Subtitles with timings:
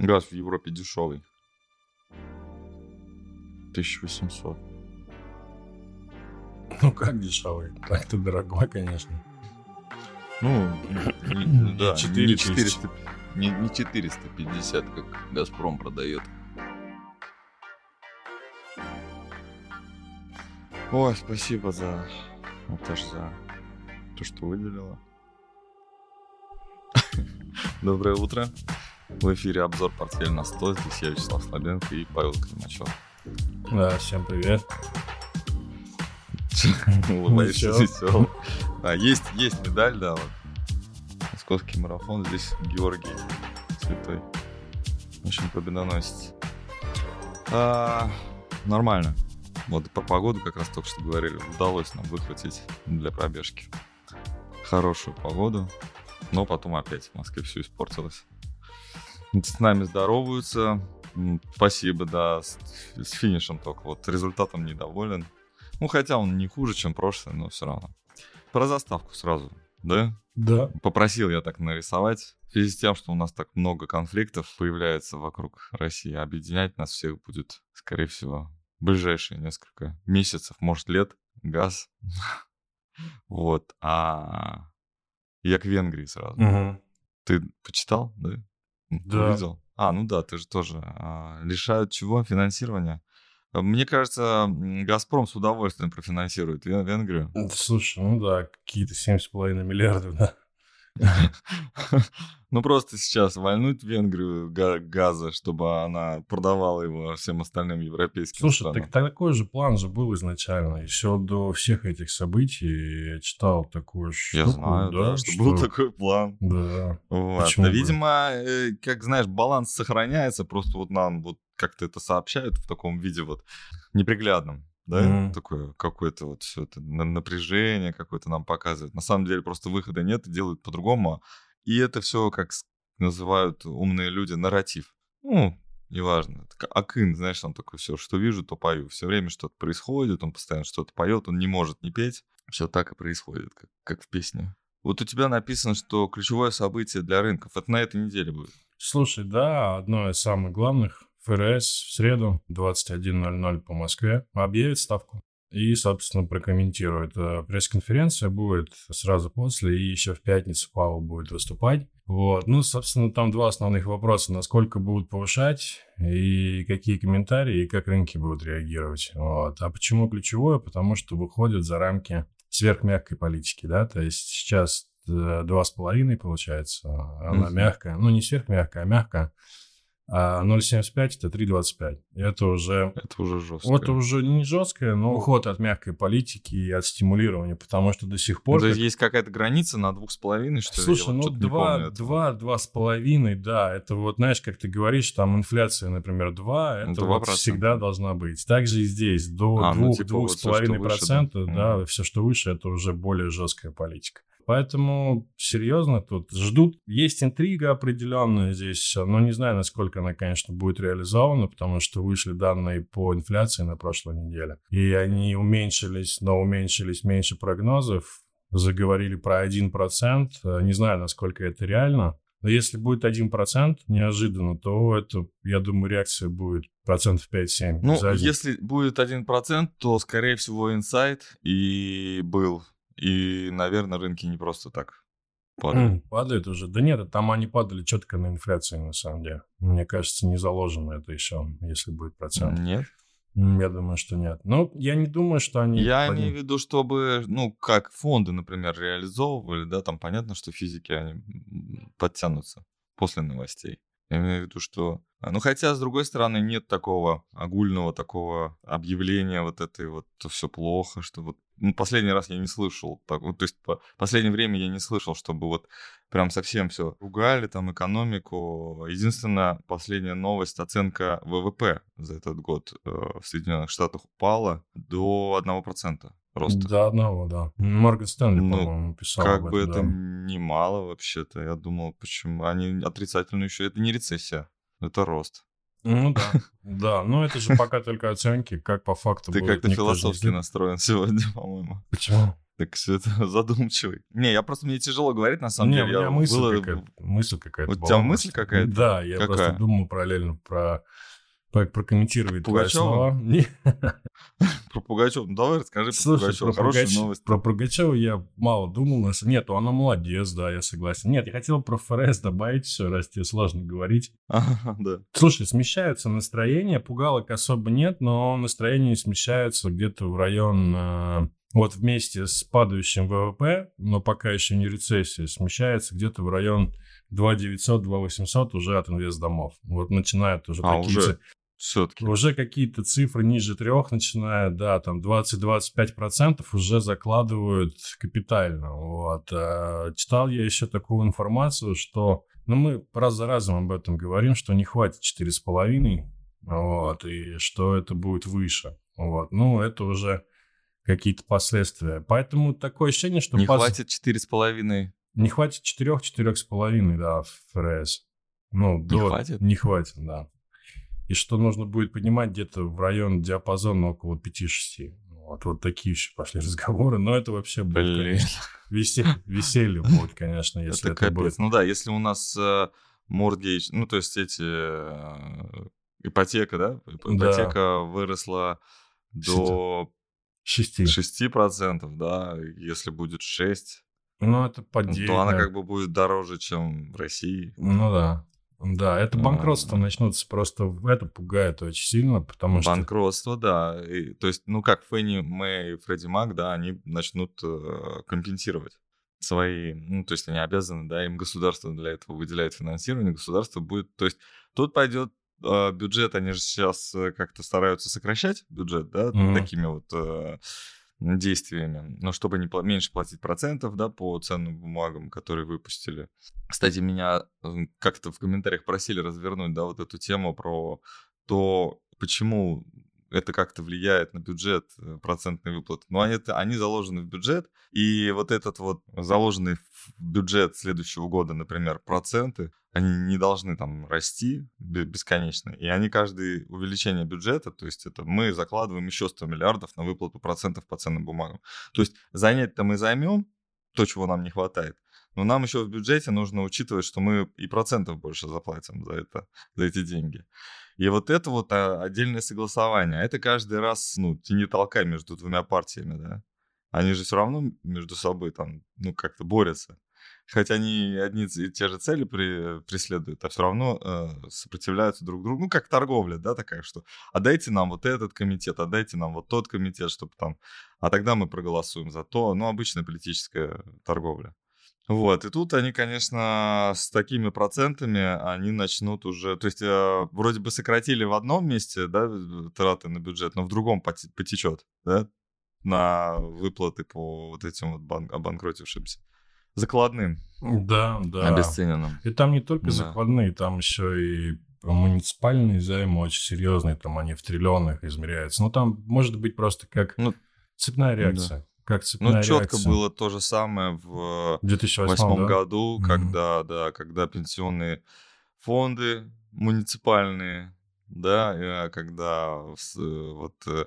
[0.00, 1.22] Газ в Европе дешевый.
[3.72, 4.56] 1800.
[6.80, 7.72] Ну как дешевый?
[7.86, 9.12] Так-то дорогой, конечно.
[10.40, 10.74] Ну,
[11.34, 12.90] не- да, не 4 400,
[13.36, 16.22] не, не 450, как Газпром продает.
[20.92, 22.08] Ой, спасибо за
[22.68, 23.30] Наташ, за
[24.16, 24.98] то, что выделила.
[27.82, 28.48] Доброе утро.
[29.20, 30.80] В эфире обзор «Портфель на 100».
[30.80, 32.88] Здесь я, Вячеслав Слабенко и Павел Климачев.
[33.70, 34.62] Да, всем привет.
[37.10, 38.28] Улыбаешься весело.
[38.82, 40.30] А, есть, есть медаль, да, вот.
[41.32, 42.24] Московский марафон.
[42.26, 43.10] Здесь Георгий
[43.80, 44.20] Святой.
[45.24, 46.32] Общем, победоносец.
[47.52, 48.10] А,
[48.64, 49.14] нормально.
[49.68, 51.38] Вот про погоду как раз только что говорили.
[51.54, 53.68] Удалось нам выхватить для пробежки
[54.70, 55.68] хорошую погоду.
[56.32, 58.24] Но потом опять в Москве все испортилось.
[59.32, 60.80] С нами здороваются.
[61.54, 62.58] Спасибо, да, с,
[62.96, 63.82] с финишем только.
[63.82, 65.26] Вот результатом недоволен.
[65.80, 67.90] Ну, хотя он не хуже, чем прошлый, но все равно.
[68.52, 69.50] Про заставку сразу,
[69.82, 70.12] да?
[70.34, 70.68] Да.
[70.82, 72.36] Попросил я так нарисовать.
[72.48, 76.90] В связи с тем, что у нас так много конфликтов появляется вокруг России, объединять нас
[76.90, 81.16] всех будет, скорее всего, в ближайшие несколько месяцев, может, лет.
[81.42, 81.88] Газ.
[83.28, 83.74] Вот.
[83.80, 84.66] А
[85.42, 86.36] я к Венгрии сразу.
[87.24, 88.32] Ты почитал, да?
[88.90, 89.30] Да.
[89.30, 89.62] Увидел?
[89.76, 90.78] А, ну да, ты же тоже.
[90.82, 92.22] А, лишают чего?
[92.24, 93.00] Финансирования?
[93.52, 97.32] А, Мне кажется, Газпром с удовольствием профинансирует Вен- Венгрию.
[97.52, 100.34] Слушай, ну да, какие-то 7,5 миллиардов, да.
[102.52, 108.62] Ну просто сейчас вольнуть Венгрию га- газа, чтобы она продавала его всем остальным европейским Слушай,
[108.72, 108.82] странам.
[108.82, 110.78] так такой же план же был изначально.
[110.78, 115.92] Еще до всех этих событий я читал такую Я штуку, знаю, да, что, был такой
[115.92, 116.36] план.
[116.40, 116.98] Да.
[117.08, 117.44] Вот.
[117.44, 122.56] Почему Да, видимо, э, как знаешь, баланс сохраняется, просто вот нам вот как-то это сообщают
[122.58, 123.44] в таком виде вот
[123.92, 124.66] неприглядном.
[124.90, 125.32] Да, Мгм.
[125.32, 128.92] такое какое-то вот все это на- напряжение какое-то нам показывает.
[128.92, 131.22] На самом деле просто выхода нет делают по-другому.
[131.64, 132.50] И это все, как
[132.98, 134.92] называют умные люди, нарратив.
[135.22, 135.56] Ну,
[135.90, 136.48] неважно.
[136.70, 138.88] Акын, знаешь, он такой, все, что вижу, то пою.
[138.88, 142.24] Все время что-то происходит, он постоянно что-то поет, он не может не петь.
[142.50, 144.56] Все так и происходит, как, как в песне.
[144.82, 147.56] Вот у тебя написано, что ключевое событие для рынков.
[147.56, 148.50] Это на этой неделе будет.
[148.76, 151.04] Слушай, да, одно из самых главных.
[151.24, 155.20] ФРС в среду 21.00 по Москве объявит ставку.
[155.50, 157.16] И, собственно, прокомментирует.
[157.16, 161.88] Э, Пресс-конференция будет сразу после, и еще в пятницу Павел будет выступать.
[162.06, 162.46] Вот.
[162.46, 164.32] Ну, собственно, там два основных вопроса.
[164.32, 169.10] Насколько будут повышать, и какие комментарии, и как рынки будут реагировать.
[169.14, 169.60] Вот.
[169.60, 170.60] А почему ключевое?
[170.60, 176.16] Потому что выходит за рамки сверхмягкой политики, да, то есть сейчас э, два с половиной
[176.16, 176.88] получается,
[177.20, 177.54] она Мгм.
[177.54, 179.32] мягкая, ну не сверхмягкая, а мягкая,
[180.12, 181.98] а 0,75 это 3,25.
[182.16, 183.68] Это уже Это уже жестко.
[183.68, 188.18] вот уже не жесткое, но уход от мягкой политики и от стимулирования, потому что до
[188.18, 188.60] сих пор...
[188.60, 190.84] То есть как- есть какая-то граница на двух с половиной, что ли?
[190.84, 191.96] Слушай, Я вот ну что-то не два, помню этого.
[192.08, 196.80] два, два с половиной, да, это вот, знаешь, как ты говоришь, там инфляция, например, 2,
[196.80, 197.38] это Два вот процента.
[197.40, 198.44] всегда должна быть.
[198.46, 201.28] Также и здесь до А, ну, двух, типа двух вот половиной выше, да?
[201.78, 204.22] да, все, что выше, это уже более жесткая политика.
[204.50, 206.76] Поэтому серьезно тут ждут.
[206.84, 212.32] Есть интрига определенная здесь, но не знаю, насколько она, конечно, будет реализована, потому что вышли
[212.32, 214.56] данные по инфляции на прошлой неделе.
[214.70, 218.22] И они уменьшились, но уменьшились меньше прогнозов.
[218.50, 220.30] Заговорили про 1%.
[220.42, 222.18] Э, Не знаю, насколько это реально.
[222.42, 227.78] Но если будет 1% неожиданно, то это, я думаю, реакция будет процентов 5-7.
[227.84, 232.64] Ну, если будет 1%, то, скорее всего, инсайт и был.
[233.00, 235.04] И, наверное, рынки не просто так
[235.60, 235.92] падают.
[235.92, 236.66] М, Падает уже.
[236.68, 239.42] Да нет, там они падали четко на инфляции, на самом деле.
[239.58, 242.58] Мне кажется, не заложено это еще, если будет процент.
[242.58, 242.84] Нет.
[243.34, 244.40] Я думаю, что нет.
[244.44, 245.80] Ну, я не думаю, что они...
[245.80, 246.20] Я поднимут.
[246.20, 251.22] имею в виду, чтобы, ну, как фонды, например, реализовывали, да, там понятно, что физики, они
[251.96, 252.64] подтянутся
[252.96, 253.78] после новостей.
[254.10, 255.00] Я имею в виду, что...
[255.20, 260.48] а, Ну, хотя, с другой стороны, нет такого огульного такого объявления вот этой вот, все
[260.48, 261.36] плохо, что вот...
[261.58, 264.80] Ну, последний раз я не слышал, так, вот, то есть по последнее время я не
[264.80, 265.68] слышал, чтобы вот
[266.08, 268.86] прям совсем все ругали, там, экономику.
[268.88, 276.10] Единственная последняя новость, оценка ВВП за этот год э, в Соединенных Штатах упала до 1%
[276.34, 276.68] роста.
[276.68, 277.52] До одного, да.
[277.56, 279.86] Морган Стэнли, Ну, по-моему, писал Как об бы этом, это да.
[280.32, 281.40] немало вообще-то.
[281.42, 283.66] Я думал, почему они отрицательно еще.
[283.66, 284.48] Это не рецессия,
[284.80, 285.44] это рост.
[285.82, 286.22] Ну да,
[286.62, 287.04] да.
[287.04, 291.82] Но это же пока только оценки, как по факту Ты как-то философски настроен сегодня, по-моему.
[291.90, 292.34] Почему?
[292.58, 294.02] Так все это задумчивый.
[294.10, 295.86] Не, я просто, мне тяжело говорить, на самом Не, деле.
[295.86, 298.08] у меня Я мысль было- какая-то, мысль какая-то У была тебя просто.
[298.08, 298.70] мысль какая-то?
[298.70, 299.58] Да, я просто Какая?
[299.58, 300.82] думал параллельно про
[301.52, 303.10] про- прокомментировать твои Пугачёва?
[303.20, 303.20] слова.
[304.72, 305.26] Про Пугачева.
[305.26, 306.46] Ну, давай расскажи про Слушай, Пугачева.
[306.52, 307.24] про, Хорошая Пугач- новость.
[307.24, 309.00] про Пугачева я мало думал.
[309.00, 311.10] на Нет, она молодец, да, я согласен.
[311.10, 314.12] Нет, я хотел про ФРС добавить все, раз тебе сложно говорить.
[314.28, 315.00] Ага, да.
[315.12, 322.26] Слушай, смещаются настроения, пугалок особо нет, но настроения смещаются где-то в район, э, вот вместе
[322.28, 326.72] с падающим ВВП, но пока еще не рецессия, смещается где-то в район
[327.12, 329.54] 2900-2800 уже от инвестдомов.
[329.64, 331.18] Вот начинают уже А, такие уже?
[331.60, 332.06] Все-таки.
[332.06, 338.72] уже какие-то цифры ниже трех начинают, да, там 20-25% уже закладывают капитально.
[338.72, 339.30] Вот.
[339.30, 344.34] А читал я еще такую информацию, что, ну, мы раз за разом об этом говорим,
[344.34, 346.08] что не хватит 4,5,
[346.42, 348.78] вот, и что это будет выше.
[348.96, 349.30] Вот.
[349.30, 350.24] Ну, это уже
[350.84, 352.00] какие-то последствия.
[352.00, 353.36] Поэтому такое ощущение, что...
[353.36, 354.94] Не пос- хватит четыре с половиной.
[355.12, 358.06] Не хватит 4-4,5, да, в ФРС.
[358.50, 359.40] Ну, Не до- хватит?
[359.42, 360.30] Не хватит, да.
[361.10, 364.94] И что нужно будет поднимать где-то в район диапазона около 5-6.
[365.08, 367.96] Вот, вот такие еще пошли разговоры, но это вообще будет, Блин.
[368.18, 368.40] конечно,
[368.70, 371.14] веселье, веселье будет, конечно, если Это это, капец.
[371.16, 371.38] будет.
[371.38, 372.36] Ну да, если у нас
[373.08, 375.66] моргейдж, ну то есть эти э,
[376.04, 376.80] ипотека, да?
[376.86, 377.26] Ип- Да.
[377.32, 378.60] Ипотека выросла
[379.12, 379.90] до
[380.44, 380.80] 6.
[380.80, 383.84] 6%, да, если будет 6,
[384.20, 385.06] Ну, это падение.
[385.08, 387.52] то она как бы будет дороже, чем в России.
[387.56, 388.24] Ну да.
[388.62, 389.22] Да, это А.
[389.22, 392.70] банкротство начнутся просто, это пугает очень сильно, потому что...
[392.70, 393.82] Банкротство, да.
[393.86, 398.78] И, то есть, ну как Фенни Мэй и Фредди Мак, да, они начнут э, компенсировать
[399.18, 403.94] свои, ну то есть они обязаны, да, им государство для этого выделяет финансирование, государство будет,
[403.96, 404.18] то есть
[404.54, 405.12] тут пойдет
[405.42, 409.34] э, бюджет, они же сейчас э, как-то стараются сокращать бюджет, да, Мгм.
[409.34, 410.38] такими вот э,
[411.00, 416.08] действиями, но чтобы не меньше платить процентов, да, по ценным бумагам, которые выпустили.
[416.48, 417.48] Кстати, меня э,
[417.78, 420.80] как-то в комментариях просили развернуть, да, вот эту тему про
[421.26, 422.66] то, почему
[423.10, 425.84] это как-то влияет на бюджет э, процентные выплаты.
[425.88, 431.08] Но они, это- они заложены в бюджет, и вот этот вот заложенный в бюджет следующего
[431.08, 435.50] года, например, проценты, они не должны там расти бе- бесконечно.
[435.50, 440.20] И они каждое увеличение бюджета, то есть это мы закладываем еще 100 миллиардов на выплату
[440.20, 441.40] процентов по ценным бумагам.
[441.72, 443.26] То есть занять-то мы займем
[443.74, 444.76] то, чего нам не хватает,
[445.16, 449.26] но нам еще в бюджете нужно учитывать, что мы и процентов больше заплатим за это,
[449.56, 450.24] за эти деньги.
[450.80, 453.00] И вот это вот а, отдельное согласование.
[453.00, 456.22] А Это каждый раз, ну, тяни толкай между двумя партиями, да.
[456.70, 459.78] Они же все равно между собой там, ну, как-то борются.
[460.26, 465.22] Хотя они одни и те же цели при- преследуют, а все равно э, сопротивляются друг
[465.22, 465.42] другу.
[465.42, 466.82] Ну, как торговля, да, такая, что
[467.12, 470.38] отдайте нам вот этот комитет, отдайте нам вот тот комитет, чтобы там...
[470.80, 472.32] А тогда мы проголосуем за то.
[472.34, 474.34] Ну, обычная политическая торговля.
[474.90, 478.00] Вот, и тут они, конечно, с такими процентами,
[478.34, 482.10] они начнут уже, то есть э, вроде бы сократили в одном месте, да,
[482.56, 485.06] траты на бюджет, но в другом поте- потечет, да,
[485.62, 488.98] на выплаты по вот этим вот бан- обанкротившимся.
[489.54, 491.28] Закладным, Да, да.
[491.28, 492.00] обесцененным.
[492.02, 492.72] И там не только Да.
[492.72, 498.42] закладные, там еще и муниципальные займы очень серьезные, там они в триллионах измеряются.
[498.42, 500.14] Ну, там может быть просто как Ну,
[500.56, 501.46] цепная да.
[501.70, 502.64] Как цепная Ну, четко реакция.
[502.72, 505.26] было то же самое в В 2008 восьмом да?
[505.26, 505.86] году, Мгм.
[505.88, 507.84] когда, да, когда пенсионные
[508.40, 510.52] фонды муниципальные,
[510.88, 512.42] да, э, когда
[512.76, 513.66] э, вот э,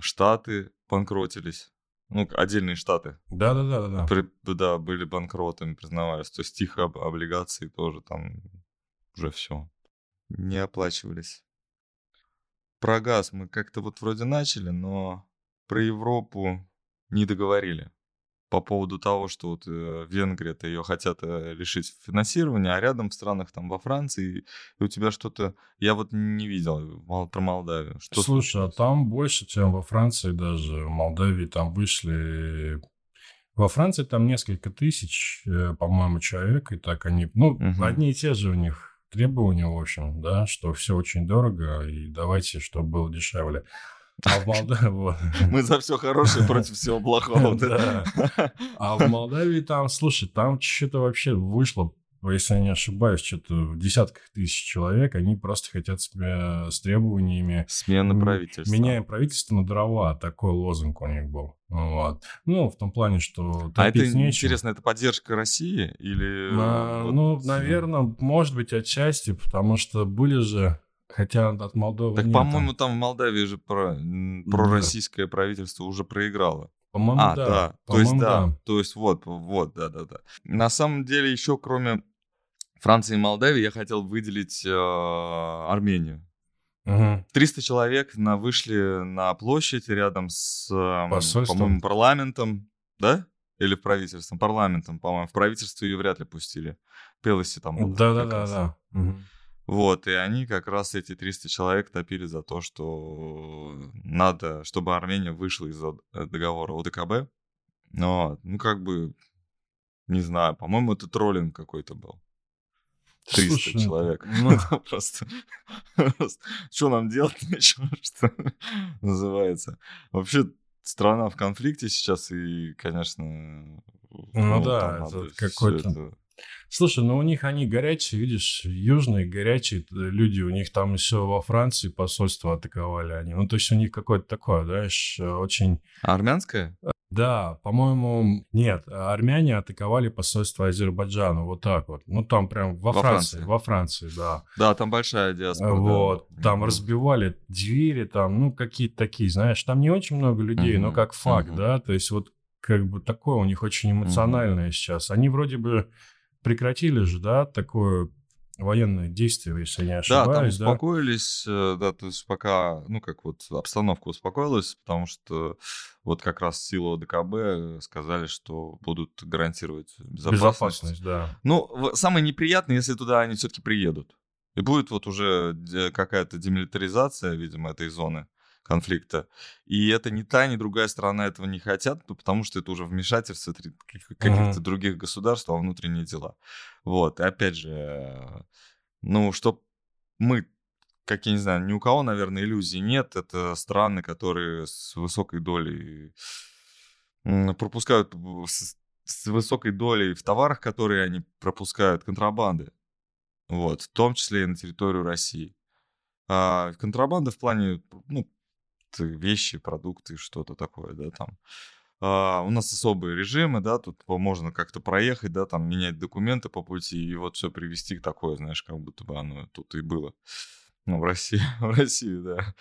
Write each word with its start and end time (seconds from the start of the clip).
штаты 0.00 0.72
банкротились, 0.90 1.72
ну, 2.10 2.28
отдельные 2.34 2.76
штаты, 2.76 3.16
Да-да-да. 3.30 3.88
да. 3.88 4.06
при- 4.06 4.30
да, 4.54 4.76
были 4.76 5.04
банкротами, 5.04 5.72
признавались, 5.74 6.30
то 6.30 6.42
есть 6.42 6.60
их 6.60 6.76
об- 6.76 6.98
облигации 6.98 7.68
тоже 7.68 8.02
там 8.02 8.42
уже 9.16 9.30
все 9.30 9.70
не 10.28 10.58
оплачивались. 10.58 11.44
Про 12.78 13.00
газ 13.00 13.32
мы 13.32 13.48
как-то 13.48 13.80
вот 13.80 14.02
вроде 14.02 14.24
начали, 14.24 14.68
но 14.68 15.26
про 15.66 15.82
Европу 15.82 16.68
не 17.10 17.26
договорили 17.26 17.90
по 18.54 18.60
поводу 18.60 18.98
того, 19.00 19.26
что 19.26 19.48
вот 19.48 19.64
э, 19.66 20.06
Венгрия-то 20.08 20.68
ее 20.68 20.84
хотят 20.84 21.18
э, 21.22 21.54
лишить 21.54 21.92
финансирования, 22.06 22.72
а 22.72 22.80
рядом 22.80 23.10
в 23.10 23.14
странах, 23.14 23.50
там 23.50 23.68
во 23.68 23.80
Франции, 23.80 24.44
и 24.78 24.84
у 24.84 24.86
тебя 24.86 25.10
что-то, 25.10 25.54
я 25.80 25.94
вот 25.94 26.12
не 26.12 26.46
видел 26.46 27.02
мол- 27.04 27.28
про 27.28 27.40
Молдавию. 27.40 27.98
Что 28.00 28.22
Слушай, 28.22 28.46
а 28.46 28.70
случилось? 28.70 28.74
там 28.76 29.08
больше, 29.08 29.44
чем 29.46 29.72
во 29.72 29.82
Франции 29.82 30.30
даже. 30.30 30.84
В 30.84 30.88
Молдавии 30.88 31.46
там 31.46 31.74
вышли... 31.74 32.80
Во 33.56 33.66
Франции 33.66 34.04
там 34.04 34.26
несколько 34.26 34.70
тысяч, 34.70 35.42
э, 35.46 35.74
по-моему, 35.76 36.20
человек, 36.20 36.70
и 36.70 36.76
так 36.76 37.06
они... 37.06 37.28
Ну, 37.34 37.58
Мгм. 37.58 37.82
одни 37.82 38.10
и 38.10 38.14
те 38.14 38.34
же 38.34 38.50
у 38.50 38.54
них 38.54 39.00
требования, 39.10 39.66
в 39.66 39.76
общем, 39.76 40.20
да, 40.20 40.46
что 40.46 40.72
все 40.72 40.94
очень 40.94 41.26
дорого, 41.26 41.82
и 41.82 42.06
давайте, 42.08 42.60
чтобы 42.60 42.88
было 42.88 43.12
дешевле. 43.12 43.64
А 44.24 44.38
в 44.40 44.46
Молдавии... 44.46 45.14
Мы 45.50 45.62
за 45.62 45.78
все 45.80 45.98
хорошее 45.98 46.46
против 46.48 46.74
всего 46.76 47.00
плохого. 47.00 47.56
А 48.76 48.96
в 48.96 49.08
Молдавии 49.08 49.60
там, 49.60 49.88
слушай, 49.88 50.28
там 50.28 50.60
что-то 50.60 51.00
вообще 51.00 51.34
вышло, 51.34 51.92
если 52.26 52.54
я 52.54 52.60
не 52.60 52.70
ошибаюсь, 52.70 53.20
что-то 53.20 53.54
в 53.54 53.78
десятках 53.78 54.22
тысяч 54.34 54.64
человек, 54.64 55.14
они 55.14 55.36
просто 55.36 55.70
хотят 55.70 56.00
себе 56.00 56.70
с 56.70 56.80
требованиями 56.80 57.66
Смена 57.68 58.12
М, 58.12 58.20
правительства. 58.20 58.72
Меняем 58.72 59.04
правительство 59.04 59.56
на 59.56 59.66
дрова. 59.66 60.14
Такой 60.14 60.52
лозунг 60.52 61.02
у 61.02 61.06
них 61.06 61.28
был. 61.28 61.56
Вот. 61.68 62.22
Ну, 62.46 62.70
в 62.70 62.76
том 62.78 62.92
плане, 62.92 63.18
что 63.18 63.70
А 63.76 63.88
это 63.88 63.98
нечем. 63.98 64.26
интересно, 64.28 64.68
это 64.68 64.80
поддержка 64.80 65.36
России 65.36 65.94
или... 65.98 66.48
А, 66.52 67.02
вот, 67.04 67.12
ну, 67.12 67.40
наверное, 67.44 68.14
может 68.20 68.54
быть, 68.54 68.72
отчасти, 68.72 69.32
потому 69.32 69.76
что 69.76 70.06
были 70.06 70.38
же, 70.40 70.78
хотя 71.14 71.50
от 71.50 71.74
Молдовы 71.74 72.16
Так, 72.16 72.24
нет, 72.26 72.34
по-моему, 72.34 72.72
там 72.72 72.92
в 72.92 72.96
Молдавии 72.96 73.44
же 73.44 73.56
про, 73.58 73.94
м, 73.94 74.42
Да. 74.44 74.56
пророссийское 74.56 75.26
правительство 75.26 75.84
уже 75.84 76.04
проиграло. 76.04 76.70
По-моему, 76.92 77.20
А, 77.22 77.34
да. 77.36 77.46
да. 77.46 77.74
То 77.86 77.98
есть, 77.98 78.10
По-моему, 78.10 78.50
да. 78.52 78.58
То 78.64 78.78
есть, 78.78 78.96
вот, 78.96 79.26
вот, 79.26 79.74
да, 79.74 79.88
да, 79.88 80.04
да. 80.04 80.16
На 80.44 80.68
самом 80.68 81.04
деле, 81.04 81.30
еще 81.30 81.56
кроме 81.56 82.02
Франции 82.80 83.14
и 83.14 83.18
Молдавии, 83.18 83.62
я 83.62 83.70
хотел 83.70 84.02
выделить 84.02 84.64
э, 84.66 84.70
Армению. 85.70 86.24
Мгм. 86.84 87.24
300 87.32 87.62
человек 87.62 88.14
на, 88.16 88.36
вышли 88.36 89.02
на 89.04 89.32
площадь 89.34 89.88
рядом 89.88 90.28
с, 90.28 90.68
Посольством? 91.10 91.58
по-моему, 91.58 91.80
парламентом, 91.80 92.68
да? 92.98 93.26
Или 93.58 93.74
правительством? 93.76 94.38
Парламентом, 94.38 94.98
по-моему. 94.98 95.26
В 95.28 95.32
правительство 95.32 95.84
ее 95.86 95.96
вряд 95.96 96.18
ли 96.18 96.24
пустили. 96.26 96.76
Пелоси 97.22 97.60
там 97.60 97.94
Да-да-да, 97.94 98.46
да. 98.46 98.76
Вот, 99.66 100.06
и 100.06 100.12
они 100.12 100.46
как 100.46 100.66
раз 100.66 100.94
эти 100.94 101.14
300 101.14 101.48
человек 101.48 101.90
топили 101.90 102.26
за 102.26 102.42
то, 102.42 102.60
что 102.60 103.80
надо, 104.04 104.62
чтобы 104.64 104.94
Армения 104.94 105.32
вышла 105.32 105.66
из 105.66 105.82
ОД- 105.82 106.02
договора 106.12 106.74
ОДКБ. 106.78 107.30
Но, 107.90 108.38
ну, 108.42 108.58
как 108.58 108.82
бы, 108.82 109.14
не 110.06 110.20
знаю, 110.20 110.54
по-моему, 110.56 110.92
это 110.92 111.08
троллинг 111.08 111.56
какой-то 111.56 111.94
был. 111.94 112.20
300 113.32 113.48
Слушай, 113.48 113.80
человек. 113.80 114.26
ну, 114.42 114.58
просто... 114.80 115.26
Что 116.70 116.90
нам 116.90 117.08
делать 117.08 117.40
нечего, 117.48 117.88
что 118.02 118.30
называется. 119.00 119.78
Вообще, 120.12 120.50
страна 120.82 121.30
в 121.30 121.36
конфликте 121.36 121.88
сейчас, 121.88 122.30
и, 122.30 122.74
конечно... 122.74 123.82
Ну 124.10 124.62
да, 124.62 124.98
там 124.98 125.04
это 125.06 125.34
какой-то- 125.36 125.88
это- 125.88 126.18
Слушай, 126.68 127.04
ну 127.04 127.16
у 127.16 127.22
них 127.22 127.44
они 127.44 127.66
горячие, 127.66 128.20
видишь, 128.20 128.62
южные 128.64 129.26
горячие 129.26 129.84
люди, 129.90 130.40
у 130.40 130.50
них 130.50 130.72
там 130.72 130.94
еще 130.94 131.18
во 131.18 131.40
Франции 131.40 131.88
посольство 131.88 132.54
атаковали 132.54 133.12
они. 133.12 133.34
Ну, 133.34 133.46
то 133.46 133.56
есть 133.56 133.70
у 133.70 133.76
них 133.76 133.92
какое-то 133.92 134.26
такое, 134.26 134.64
знаешь, 134.64 135.16
э, 135.20 135.28
очень... 135.28 135.80
А 136.02 136.14
армянская? 136.14 136.76
Да, 137.10 137.60
по-моему, 137.62 138.44
нет, 138.52 138.84
а 138.88 139.12
армяне 139.12 139.56
атаковали 139.56 140.08
посольство 140.08 140.66
Азербайджана, 140.66 141.44
вот 141.44 141.60
так 141.60 141.88
вот. 141.88 142.02
Ну, 142.06 142.24
там 142.24 142.48
прям 142.48 142.76
во, 142.76 142.90
Во 142.90 143.00
Франции, 143.02 143.36
Франции. 143.36 143.48
во 143.48 143.58
Франции, 143.60 144.10
да. 144.16 144.42
Да, 144.56 144.74
там 144.74 144.90
большая 144.90 145.32
диаспора. 145.32 145.74
да. 145.76 145.80
Вот, 145.80 146.28
там 146.42 146.58
Мгм. 146.58 146.66
разбивали 146.66 147.36
двери, 147.46 148.04
там, 148.04 148.40
ну, 148.40 148.52
какие-то 148.52 148.96
такие, 148.96 149.30
знаешь, 149.30 149.62
там 149.62 149.80
не 149.80 149.90
очень 149.90 150.16
много 150.16 150.42
людей, 150.42 150.76
но 150.78 150.88
Мгм, 150.88 150.94
как 150.96 151.12
факт, 151.12 151.48
мгм. 151.48 151.56
да, 151.56 151.78
то 151.78 151.92
есть 151.92 152.10
вот 152.10 152.32
как 152.58 152.84
бы 152.86 153.00
такое 153.00 153.36
у 153.36 153.44
них 153.44 153.62
очень 153.62 153.92
эмоциональное 153.92 154.72
сейчас. 154.72 155.10
Они 155.10 155.28
вроде 155.28 155.58
бы 155.58 155.90
прекратили 156.44 157.00
же, 157.00 157.18
да, 157.18 157.46
такое 157.46 158.08
военное 158.58 159.08
действие, 159.08 159.58
если 159.58 159.84
не 159.84 160.00
Да, 160.08 160.24
там 160.24 160.30
ошибаюсь, 160.30 160.58
да? 160.58 160.66
успокоились, 160.66 161.44
э, 161.48 161.76
да, 161.80 161.92
то 161.92 162.06
есть 162.06 162.24
пока, 162.26 162.84
ну, 162.86 163.00
как 163.00 163.24
вот 163.24 163.44
обстановка 163.50 164.08
успокоилась, 164.08 164.76
потому 164.84 165.06
что 165.06 165.56
вот 166.04 166.22
как 166.22 166.40
раз 166.40 166.62
силы 166.62 166.94
ОДКБ 166.94 167.82
сказали, 167.82 168.26
что 168.26 168.78
будут 168.82 169.10
гарантировать 169.24 169.96
безопасность. 169.98 170.32
Безопасность, 170.32 171.02
да. 171.02 171.36
Ну, 171.42 171.90
самое 171.94 172.24
неприятное, 172.24 172.76
если 172.76 172.94
туда 172.94 173.22
они 173.22 173.34
все-таки 173.34 173.60
приедут. 173.60 174.16
И 174.54 174.60
будет 174.60 174.92
вот 174.92 175.08
уже 175.08 175.56
какая-то 175.92 176.38
демилитаризация, 176.38 177.34
видимо, 177.34 177.70
этой 177.70 177.88
зоны 177.88 178.28
конфликта. 178.64 179.28
И 179.66 179.88
это 179.88 180.10
ни 180.10 180.22
та, 180.22 180.46
ни 180.46 180.56
другая 180.56 180.88
сторона 180.88 181.26
этого 181.26 181.46
не 181.46 181.60
хотят, 181.60 182.02
ну, 182.08 182.16
потому 182.16 182.42
что 182.44 182.58
это 182.58 182.72
уже 182.72 182.84
вмешательство 182.84 183.52
каких-то 183.52 184.60
других 184.60 184.96
государств 184.96 185.48
во 185.48 185.58
внутренние 185.58 186.04
дела. 186.04 186.36
Вот, 186.84 187.20
и 187.20 187.22
опять 187.22 187.56
же, 187.56 187.70
э, 187.70 188.42
ну, 189.02 189.32
что 189.32 189.62
мы, 190.18 190.48
как 191.04 191.26
я 191.26 191.32
не 191.32 191.38
знаю, 191.38 191.64
ни 191.64 191.72
у 191.72 191.80
кого, 191.80 192.02
наверное, 192.02 192.42
иллюзий 192.42 192.80
нет. 192.80 193.16
Это 193.16 193.54
страны, 193.54 194.02
которые 194.02 194.66
с 194.66 194.96
высокой 194.96 195.40
долей 195.40 196.12
пропускают 197.22 198.14
с, 198.46 199.26
высокой 199.26 199.72
долей 199.72 200.14
в 200.14 200.22
товарах, 200.22 200.60
которые 200.60 201.04
они 201.04 201.22
пропускают, 201.38 202.04
контрабанды. 202.04 202.72
Вот, 203.48 203.82
в 203.82 203.88
том 203.88 204.14
числе 204.14 204.44
и 204.44 204.46
на 204.46 204.56
территорию 204.56 205.02
России. 205.02 205.54
А 206.28 206.72
контрабанда 206.74 207.30
в 207.30 207.38
плане, 207.38 207.82
ну, 208.08 208.26
вещи, 209.00 209.58
продукты, 209.58 210.16
что-то 210.16 210.54
такое, 210.54 210.94
да, 210.94 211.10
там. 211.10 211.38
А, 212.00 212.42
у 212.42 212.50
нас 212.50 212.72
особые 212.72 213.16
режимы, 213.16 213.60
да, 213.60 213.78
тут 213.78 214.02
можно 214.06 214.52
как-то 214.52 214.80
проехать, 214.80 215.32
да, 215.32 215.46
там 215.46 215.68
менять 215.68 215.98
документы 215.98 216.48
по 216.48 216.62
пути 216.62 217.02
и 217.02 217.14
вот 217.14 217.36
все 217.36 217.50
привести 217.50 217.96
к 217.96 218.02
такое, 218.02 218.36
знаешь, 218.36 218.62
как 218.62 218.78
будто 218.78 219.04
бы 219.04 219.18
оно 219.18 219.46
тут 219.52 219.74
и 219.74 219.80
было. 219.80 220.12
Ну, 220.86 220.98
в 220.98 221.04
России, 221.04 221.40
в 221.60 221.70
России, 221.70 222.16
да. 222.16 222.54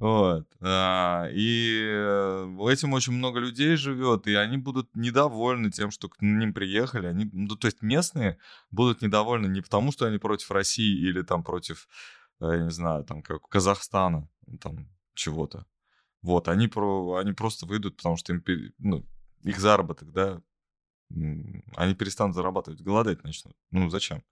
Вот. 0.00 0.46
А, 0.60 1.28
и 1.32 1.82
э, 1.84 2.56
этим 2.70 2.92
очень 2.92 3.12
много 3.12 3.40
людей 3.40 3.76
живет, 3.76 4.28
и 4.28 4.34
они 4.34 4.56
будут 4.56 4.94
недовольны 4.94 5.70
тем, 5.70 5.90
что 5.90 6.08
к 6.08 6.20
ним 6.20 6.54
приехали. 6.54 7.08
Они, 7.08 7.28
ну, 7.32 7.56
то 7.56 7.66
есть 7.66 7.82
местные 7.82 8.38
будут 8.70 9.02
недовольны 9.02 9.48
не 9.48 9.60
потому, 9.60 9.90
что 9.90 10.06
они 10.06 10.18
против 10.18 10.50
России 10.52 11.08
или 11.08 11.22
там 11.22 11.42
против, 11.42 11.88
э, 12.40 12.46
я 12.46 12.62
не 12.62 12.70
знаю, 12.70 13.04
там 13.04 13.22
как 13.22 13.48
Казахстана, 13.48 14.28
там 14.60 14.88
чего-то. 15.14 15.66
Вот, 16.28 16.48
они, 16.48 16.68
про, 16.68 17.16
они 17.16 17.32
просто 17.32 17.64
выйдут, 17.64 17.96
потому 17.96 18.18
что 18.18 18.34
им, 18.34 18.44
ну, 18.76 19.02
их 19.44 19.58
заработок, 19.58 20.12
да, 20.12 20.42
они 21.08 21.94
перестанут 21.94 22.34
зарабатывать, 22.36 22.82
голодать 22.82 23.24
начнут. 23.24 23.56
Ну, 23.70 23.88
зачем? 23.88 24.22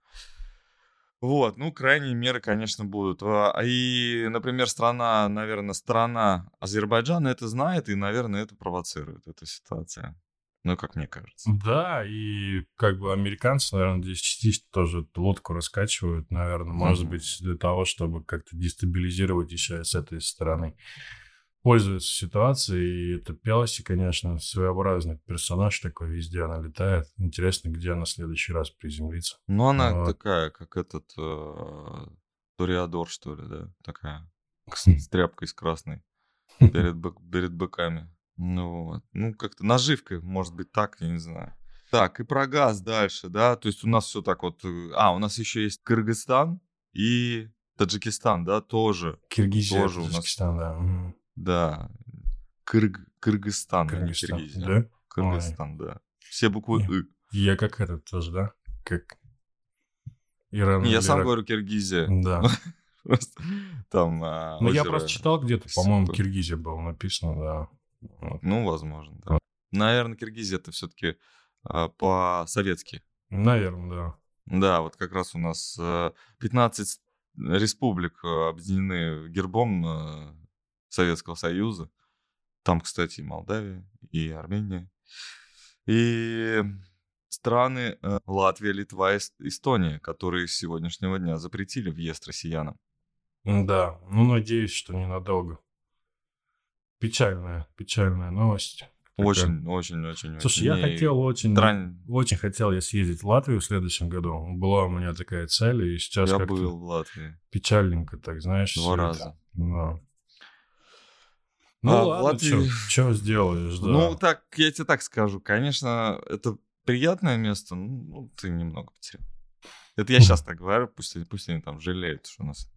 Вот, 1.21 1.57
ну, 1.57 1.71
крайние 1.71 2.13
меры, 2.13 2.39
конечно, 2.39 2.85
будут. 2.85 3.23
А, 3.23 3.59
И, 3.63 4.27
например, 4.29 4.69
страна, 4.69 5.27
наверное, 5.27 5.73
страна 5.73 6.51
Азербайджана 6.59 7.29
это 7.29 7.47
знает, 7.47 7.89
и, 7.89 7.95
наверное, 7.95 8.43
это 8.43 8.55
провоцирует, 8.55 9.27
эта 9.27 9.47
ситуация. 9.47 10.15
Ну, 10.63 10.77
как 10.77 10.95
мне 10.95 11.07
кажется. 11.07 11.49
Да, 11.65 12.03
и 12.05 12.61
как 12.75 12.99
бы 12.99 13.11
американцы, 13.11 13.75
наверное, 13.75 14.03
здесь 14.03 14.19
частично 14.19 14.67
тоже 14.71 15.07
лодку 15.15 15.53
раскачивают, 15.53 16.29
наверное, 16.29 16.73
может 16.73 17.05
Мгм. 17.05 17.11
быть, 17.13 17.37
для 17.39 17.57
того, 17.57 17.85
чтобы 17.85 18.23
как-то 18.23 18.55
дестабилизировать 18.55 19.51
еще 19.51 19.81
и 19.81 19.83
с 19.83 19.95
этой 19.95 20.21
стороны. 20.21 20.77
Пользуются 21.63 22.13
ситуацией, 22.13 22.85
и 23.13 23.17
это 23.17 23.33
Пелоси, 23.33 23.83
конечно, 23.83 24.39
своеобразный 24.39 25.17
персонаж 25.17 25.77
такой, 25.79 26.09
везде 26.09 26.43
она 26.43 26.61
летает. 26.61 27.05
Интересно, 27.17 27.69
где 27.69 27.91
она 27.91 28.05
в 28.05 28.09
следующий 28.09 28.53
раз 28.53 28.69
приземлится. 28.69 29.37
Ну, 29.47 29.67
она 29.67 29.93
Вот. 29.93 30.05
такая, 30.05 30.49
как 30.49 30.77
этот 30.77 31.11
э, 31.17 32.07
Ториадор, 32.57 33.09
что 33.09 33.35
ли, 33.35 33.47
да? 33.47 33.73
Такая, 33.83 34.31
с, 34.73 34.87
с 34.87 35.09
тряпкой 35.09 35.47
с 35.47 35.53
красной 35.53 36.03
перед, 36.59 36.95
перед 37.31 37.53
быками. 37.53 38.09
Ну, 38.37 38.83
вот. 38.85 39.03
ну, 39.13 39.33
как-то 39.33 39.65
наживкой, 39.65 40.21
может 40.21 40.53
быть, 40.53 40.71
так, 40.71 40.97
я 41.01 41.09
не 41.09 41.17
знаю. 41.19 41.53
Так, 41.89 42.19
и 42.19 42.23
про 42.23 42.47
газ 42.47 42.81
дальше, 42.81 43.29
да, 43.29 43.55
то 43.55 43.67
есть 43.67 43.83
у 43.83 43.87
нас 43.89 44.05
все 44.05 44.21
так 44.21 44.43
вот... 44.43 44.63
э, 44.63 44.91
А, 44.93 45.13
у 45.15 45.19
нас 45.19 45.37
еще 45.39 45.63
есть 45.63 45.81
Кыргызстан 45.83 46.59
и 46.93 47.49
Таджикистан, 47.77 48.43
да, 48.45 48.61
тоже. 48.61 49.19
Киргизия, 49.29 49.81
Тоже 49.81 49.99
у 50.01 50.03
нас- 50.03 50.13
Таджикистан, 50.15 50.57
да. 50.57 51.13
Да, 51.37 51.89
Кырг... 52.63 52.99
Кыргызстан, 53.19 53.87
а 53.87 53.89
Кыргызстан, 53.89 54.37
Киргизия. 54.39 54.65
да? 54.65 54.89
Кыргызстан, 55.07 55.77
да. 55.77 55.99
Все 56.19 56.49
буквы 56.49 56.81
Не. 56.81 56.87
«ы». 56.87 57.05
Я 57.31 57.55
как 57.55 57.79
этот 57.79 58.05
тоже, 58.05 58.31
да? 58.31 58.53
Как 58.83 59.17
Иран. 60.51 60.83
Не, 60.83 60.91
я 60.91 61.01
сам 61.01 61.17
Ирак. 61.17 61.25
говорю 61.25 61.43
Киргизия. 61.43 62.07
Да. 62.09 62.43
Просто 63.03 63.41
там 63.89 64.21
а, 64.23 64.57
Ну, 64.59 64.71
я 64.73 64.83
просто 64.83 65.07
читал 65.07 65.39
где-то, 65.39 65.69
по-моему. 65.73 66.07
Киргизия 66.07 66.57
было 66.57 66.81
написано, 66.81 67.39
да. 67.39 67.67
Вот. 68.19 68.43
Ну, 68.43 68.65
возможно, 68.65 69.17
да. 69.25 69.37
Наверное, 69.71 70.17
Киргизия 70.17 70.57
это 70.57 70.71
все-таки 70.71 71.15
по-советски. 71.63 73.01
Наверное, 73.29 73.89
да. 73.89 74.15
Да, 74.59 74.81
вот 74.81 74.95
как 74.95 75.11
раз 75.13 75.35
у 75.35 75.39
нас 75.39 75.77
э, 75.79 76.11
15 76.39 77.01
республик 77.37 78.19
э, 78.23 78.49
объединены 78.49 79.27
гербом 79.29 79.85
э, 79.85 80.33
Советского 80.89 81.35
Союза. 81.35 81.89
Там, 82.63 82.81
кстати, 82.81 83.21
и 83.21 83.23
Молдавия, 83.23 83.85
и 84.11 84.29
Армения. 84.29 84.89
И 85.85 86.63
страны 87.29 87.97
э, 88.01 88.19
Латвия, 88.25 88.73
Литва, 88.73 89.15
Эс- 89.15 89.33
Эстония, 89.39 89.99
которые 89.99 90.47
с 90.47 90.55
сегодняшнего 90.55 91.17
дня 91.17 91.37
запретили 91.37 91.89
въезд 91.89 92.27
россиянам. 92.27 92.77
Да, 93.45 93.99
ну, 94.09 94.25
надеюсь, 94.25 94.73
что 94.73 94.93
ненадолго. 94.93 95.59
Печальная, 96.99 97.67
печальная 97.75 98.31
новость. 98.31 98.79
Такая. 99.15 99.29
Очень, 99.31 99.67
очень, 99.67 100.05
очень, 100.05 100.39
Слушай, 100.39 100.45
очень. 100.45 100.65
я 100.65 100.77
И 100.77 100.81
хотел 100.93 101.19
очень, 101.19 101.55
трань- 101.55 101.97
очень 102.07 102.37
хотел 102.37 102.71
я 102.71 102.81
съездить 102.81 103.23
в 103.23 103.27
Латвию 103.27 103.59
в 103.61 103.65
следующем 103.65 104.09
году. 104.09 104.45
Была 104.55 104.85
у 104.85 104.89
меня 104.89 105.13
такая 105.13 105.47
цель, 105.47 105.83
и 105.93 105.97
сейчас 105.97 106.29
Я 106.29 106.37
как-то 106.37 106.53
был 106.53 106.77
в 106.77 106.83
Латвии 106.83 107.39
печальненько, 107.49 108.17
так 108.17 108.41
знаешь. 108.41 108.75
два 108.75 108.95
раза. 108.95 109.39
Да. 109.53 109.99
Ну 111.87 111.93
А, 111.93 112.03
ладно, 112.05 112.23
Латвии- 112.33 112.67
что 112.89 113.13
сделаешь, 113.13 113.79
да. 113.79 113.87
Ну, 113.87 114.15
так, 114.15 114.43
я 114.57 114.71
тебе 114.71 114.85
так 114.85 115.01
скажу. 115.01 115.39
Конечно, 115.39 116.21
это 116.27 116.57
приятное 116.85 117.37
место, 117.37 117.75
ну, 117.75 118.03
ну, 118.03 118.31
ты 118.35 118.49
немного 118.49 118.91
потерял. 118.91 119.25
Это 119.95 120.13
я 120.13 120.19
сейчас 120.19 120.41
так 120.41 120.57
говорю, 120.57 120.87
пусть, 120.87 121.15
они- 121.15 121.25
пусть 121.25 121.49
они 121.49 121.61
там 121.61 121.79
жалеют, 121.79 122.25
что 122.27 122.43
у 122.43 122.47
нас... 122.47 122.69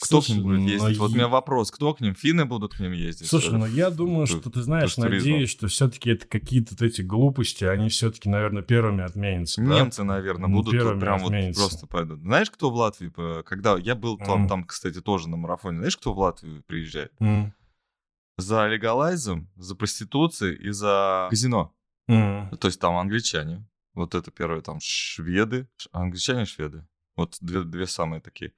Кто 0.00 0.20
Слушай, 0.20 0.26
к 0.26 0.28
ним 0.36 0.42
будет 0.44 0.58
ну, 0.60 0.68
ездить? 0.68 0.98
Вот 0.98 1.10
у 1.12 1.14
меня 1.14 1.28
вопрос, 1.28 1.70
кто 1.70 1.94
к 1.94 2.00
ним? 2.00 2.14
Финны 2.16 2.46
будут 2.46 2.74
к 2.74 2.80
ним 2.80 2.90
ездить? 2.92 3.28
Слушай, 3.28 3.52
ну 3.58 3.66
я 3.66 3.90
думаю, 3.90 4.26
что 4.26 4.50
ты 4.50 4.62
знаешь, 4.62 4.96
надеюсь, 4.96 5.50
что 5.50 5.68
все-таки 5.68 6.10
это 6.10 6.26
какие-то 6.26 6.72
вот 6.72 6.82
эти 6.82 7.02
глупости, 7.02 7.62
они 7.64 7.88
все-таки, 7.90 8.28
наверное, 8.28 8.62
первыми 8.62 9.04
отменятся. 9.04 9.62
да? 9.62 9.68
Немцы, 9.76 10.02
наверное, 10.02 10.48
Ну, 10.48 10.56
будут 10.56 10.72
вот 10.74 10.80
первыми 10.80 11.00
прям 11.00 11.18
вот 11.20 11.26
отменятся. 11.26 11.60
просто 11.60 11.86
пойдут. 11.86 12.20
Знаешь, 12.22 12.50
кто 12.50 12.70
в 12.70 12.74
Латвии, 12.74 13.08
по- 13.08 13.42
когда 13.44 13.76
я 13.78 13.94
был 13.94 14.18
там, 14.18 14.40
Мгм. 14.40 14.48
там, 14.48 14.64
кстати, 14.64 15.00
тоже 15.00 15.28
на 15.28 15.36
марафоне, 15.36 15.78
знаешь, 15.78 15.96
кто 15.96 16.12
в 16.12 16.18
Латвию 16.18 16.64
приезжает? 16.66 17.12
М, 17.20 17.54
За 18.36 18.66
легалайзом, 18.66 19.48
за 19.56 19.74
проституцией 19.76 20.56
и 20.56 20.70
за 20.70 21.28
казино. 21.30 21.74
м. 22.08 22.50
То 22.58 22.68
есть 22.68 22.80
там 22.80 22.96
англичане, 22.96 23.64
вот 23.94 24.14
это 24.14 24.30
первые 24.30 24.60
там 24.62 24.78
шведы, 24.80 25.68
англичане 25.92 26.42
и 26.42 26.46
шведы. 26.46 26.86
Вот 27.16 27.36
две, 27.40 27.62
две 27.62 27.86
самые 27.86 28.20
такие. 28.20 28.52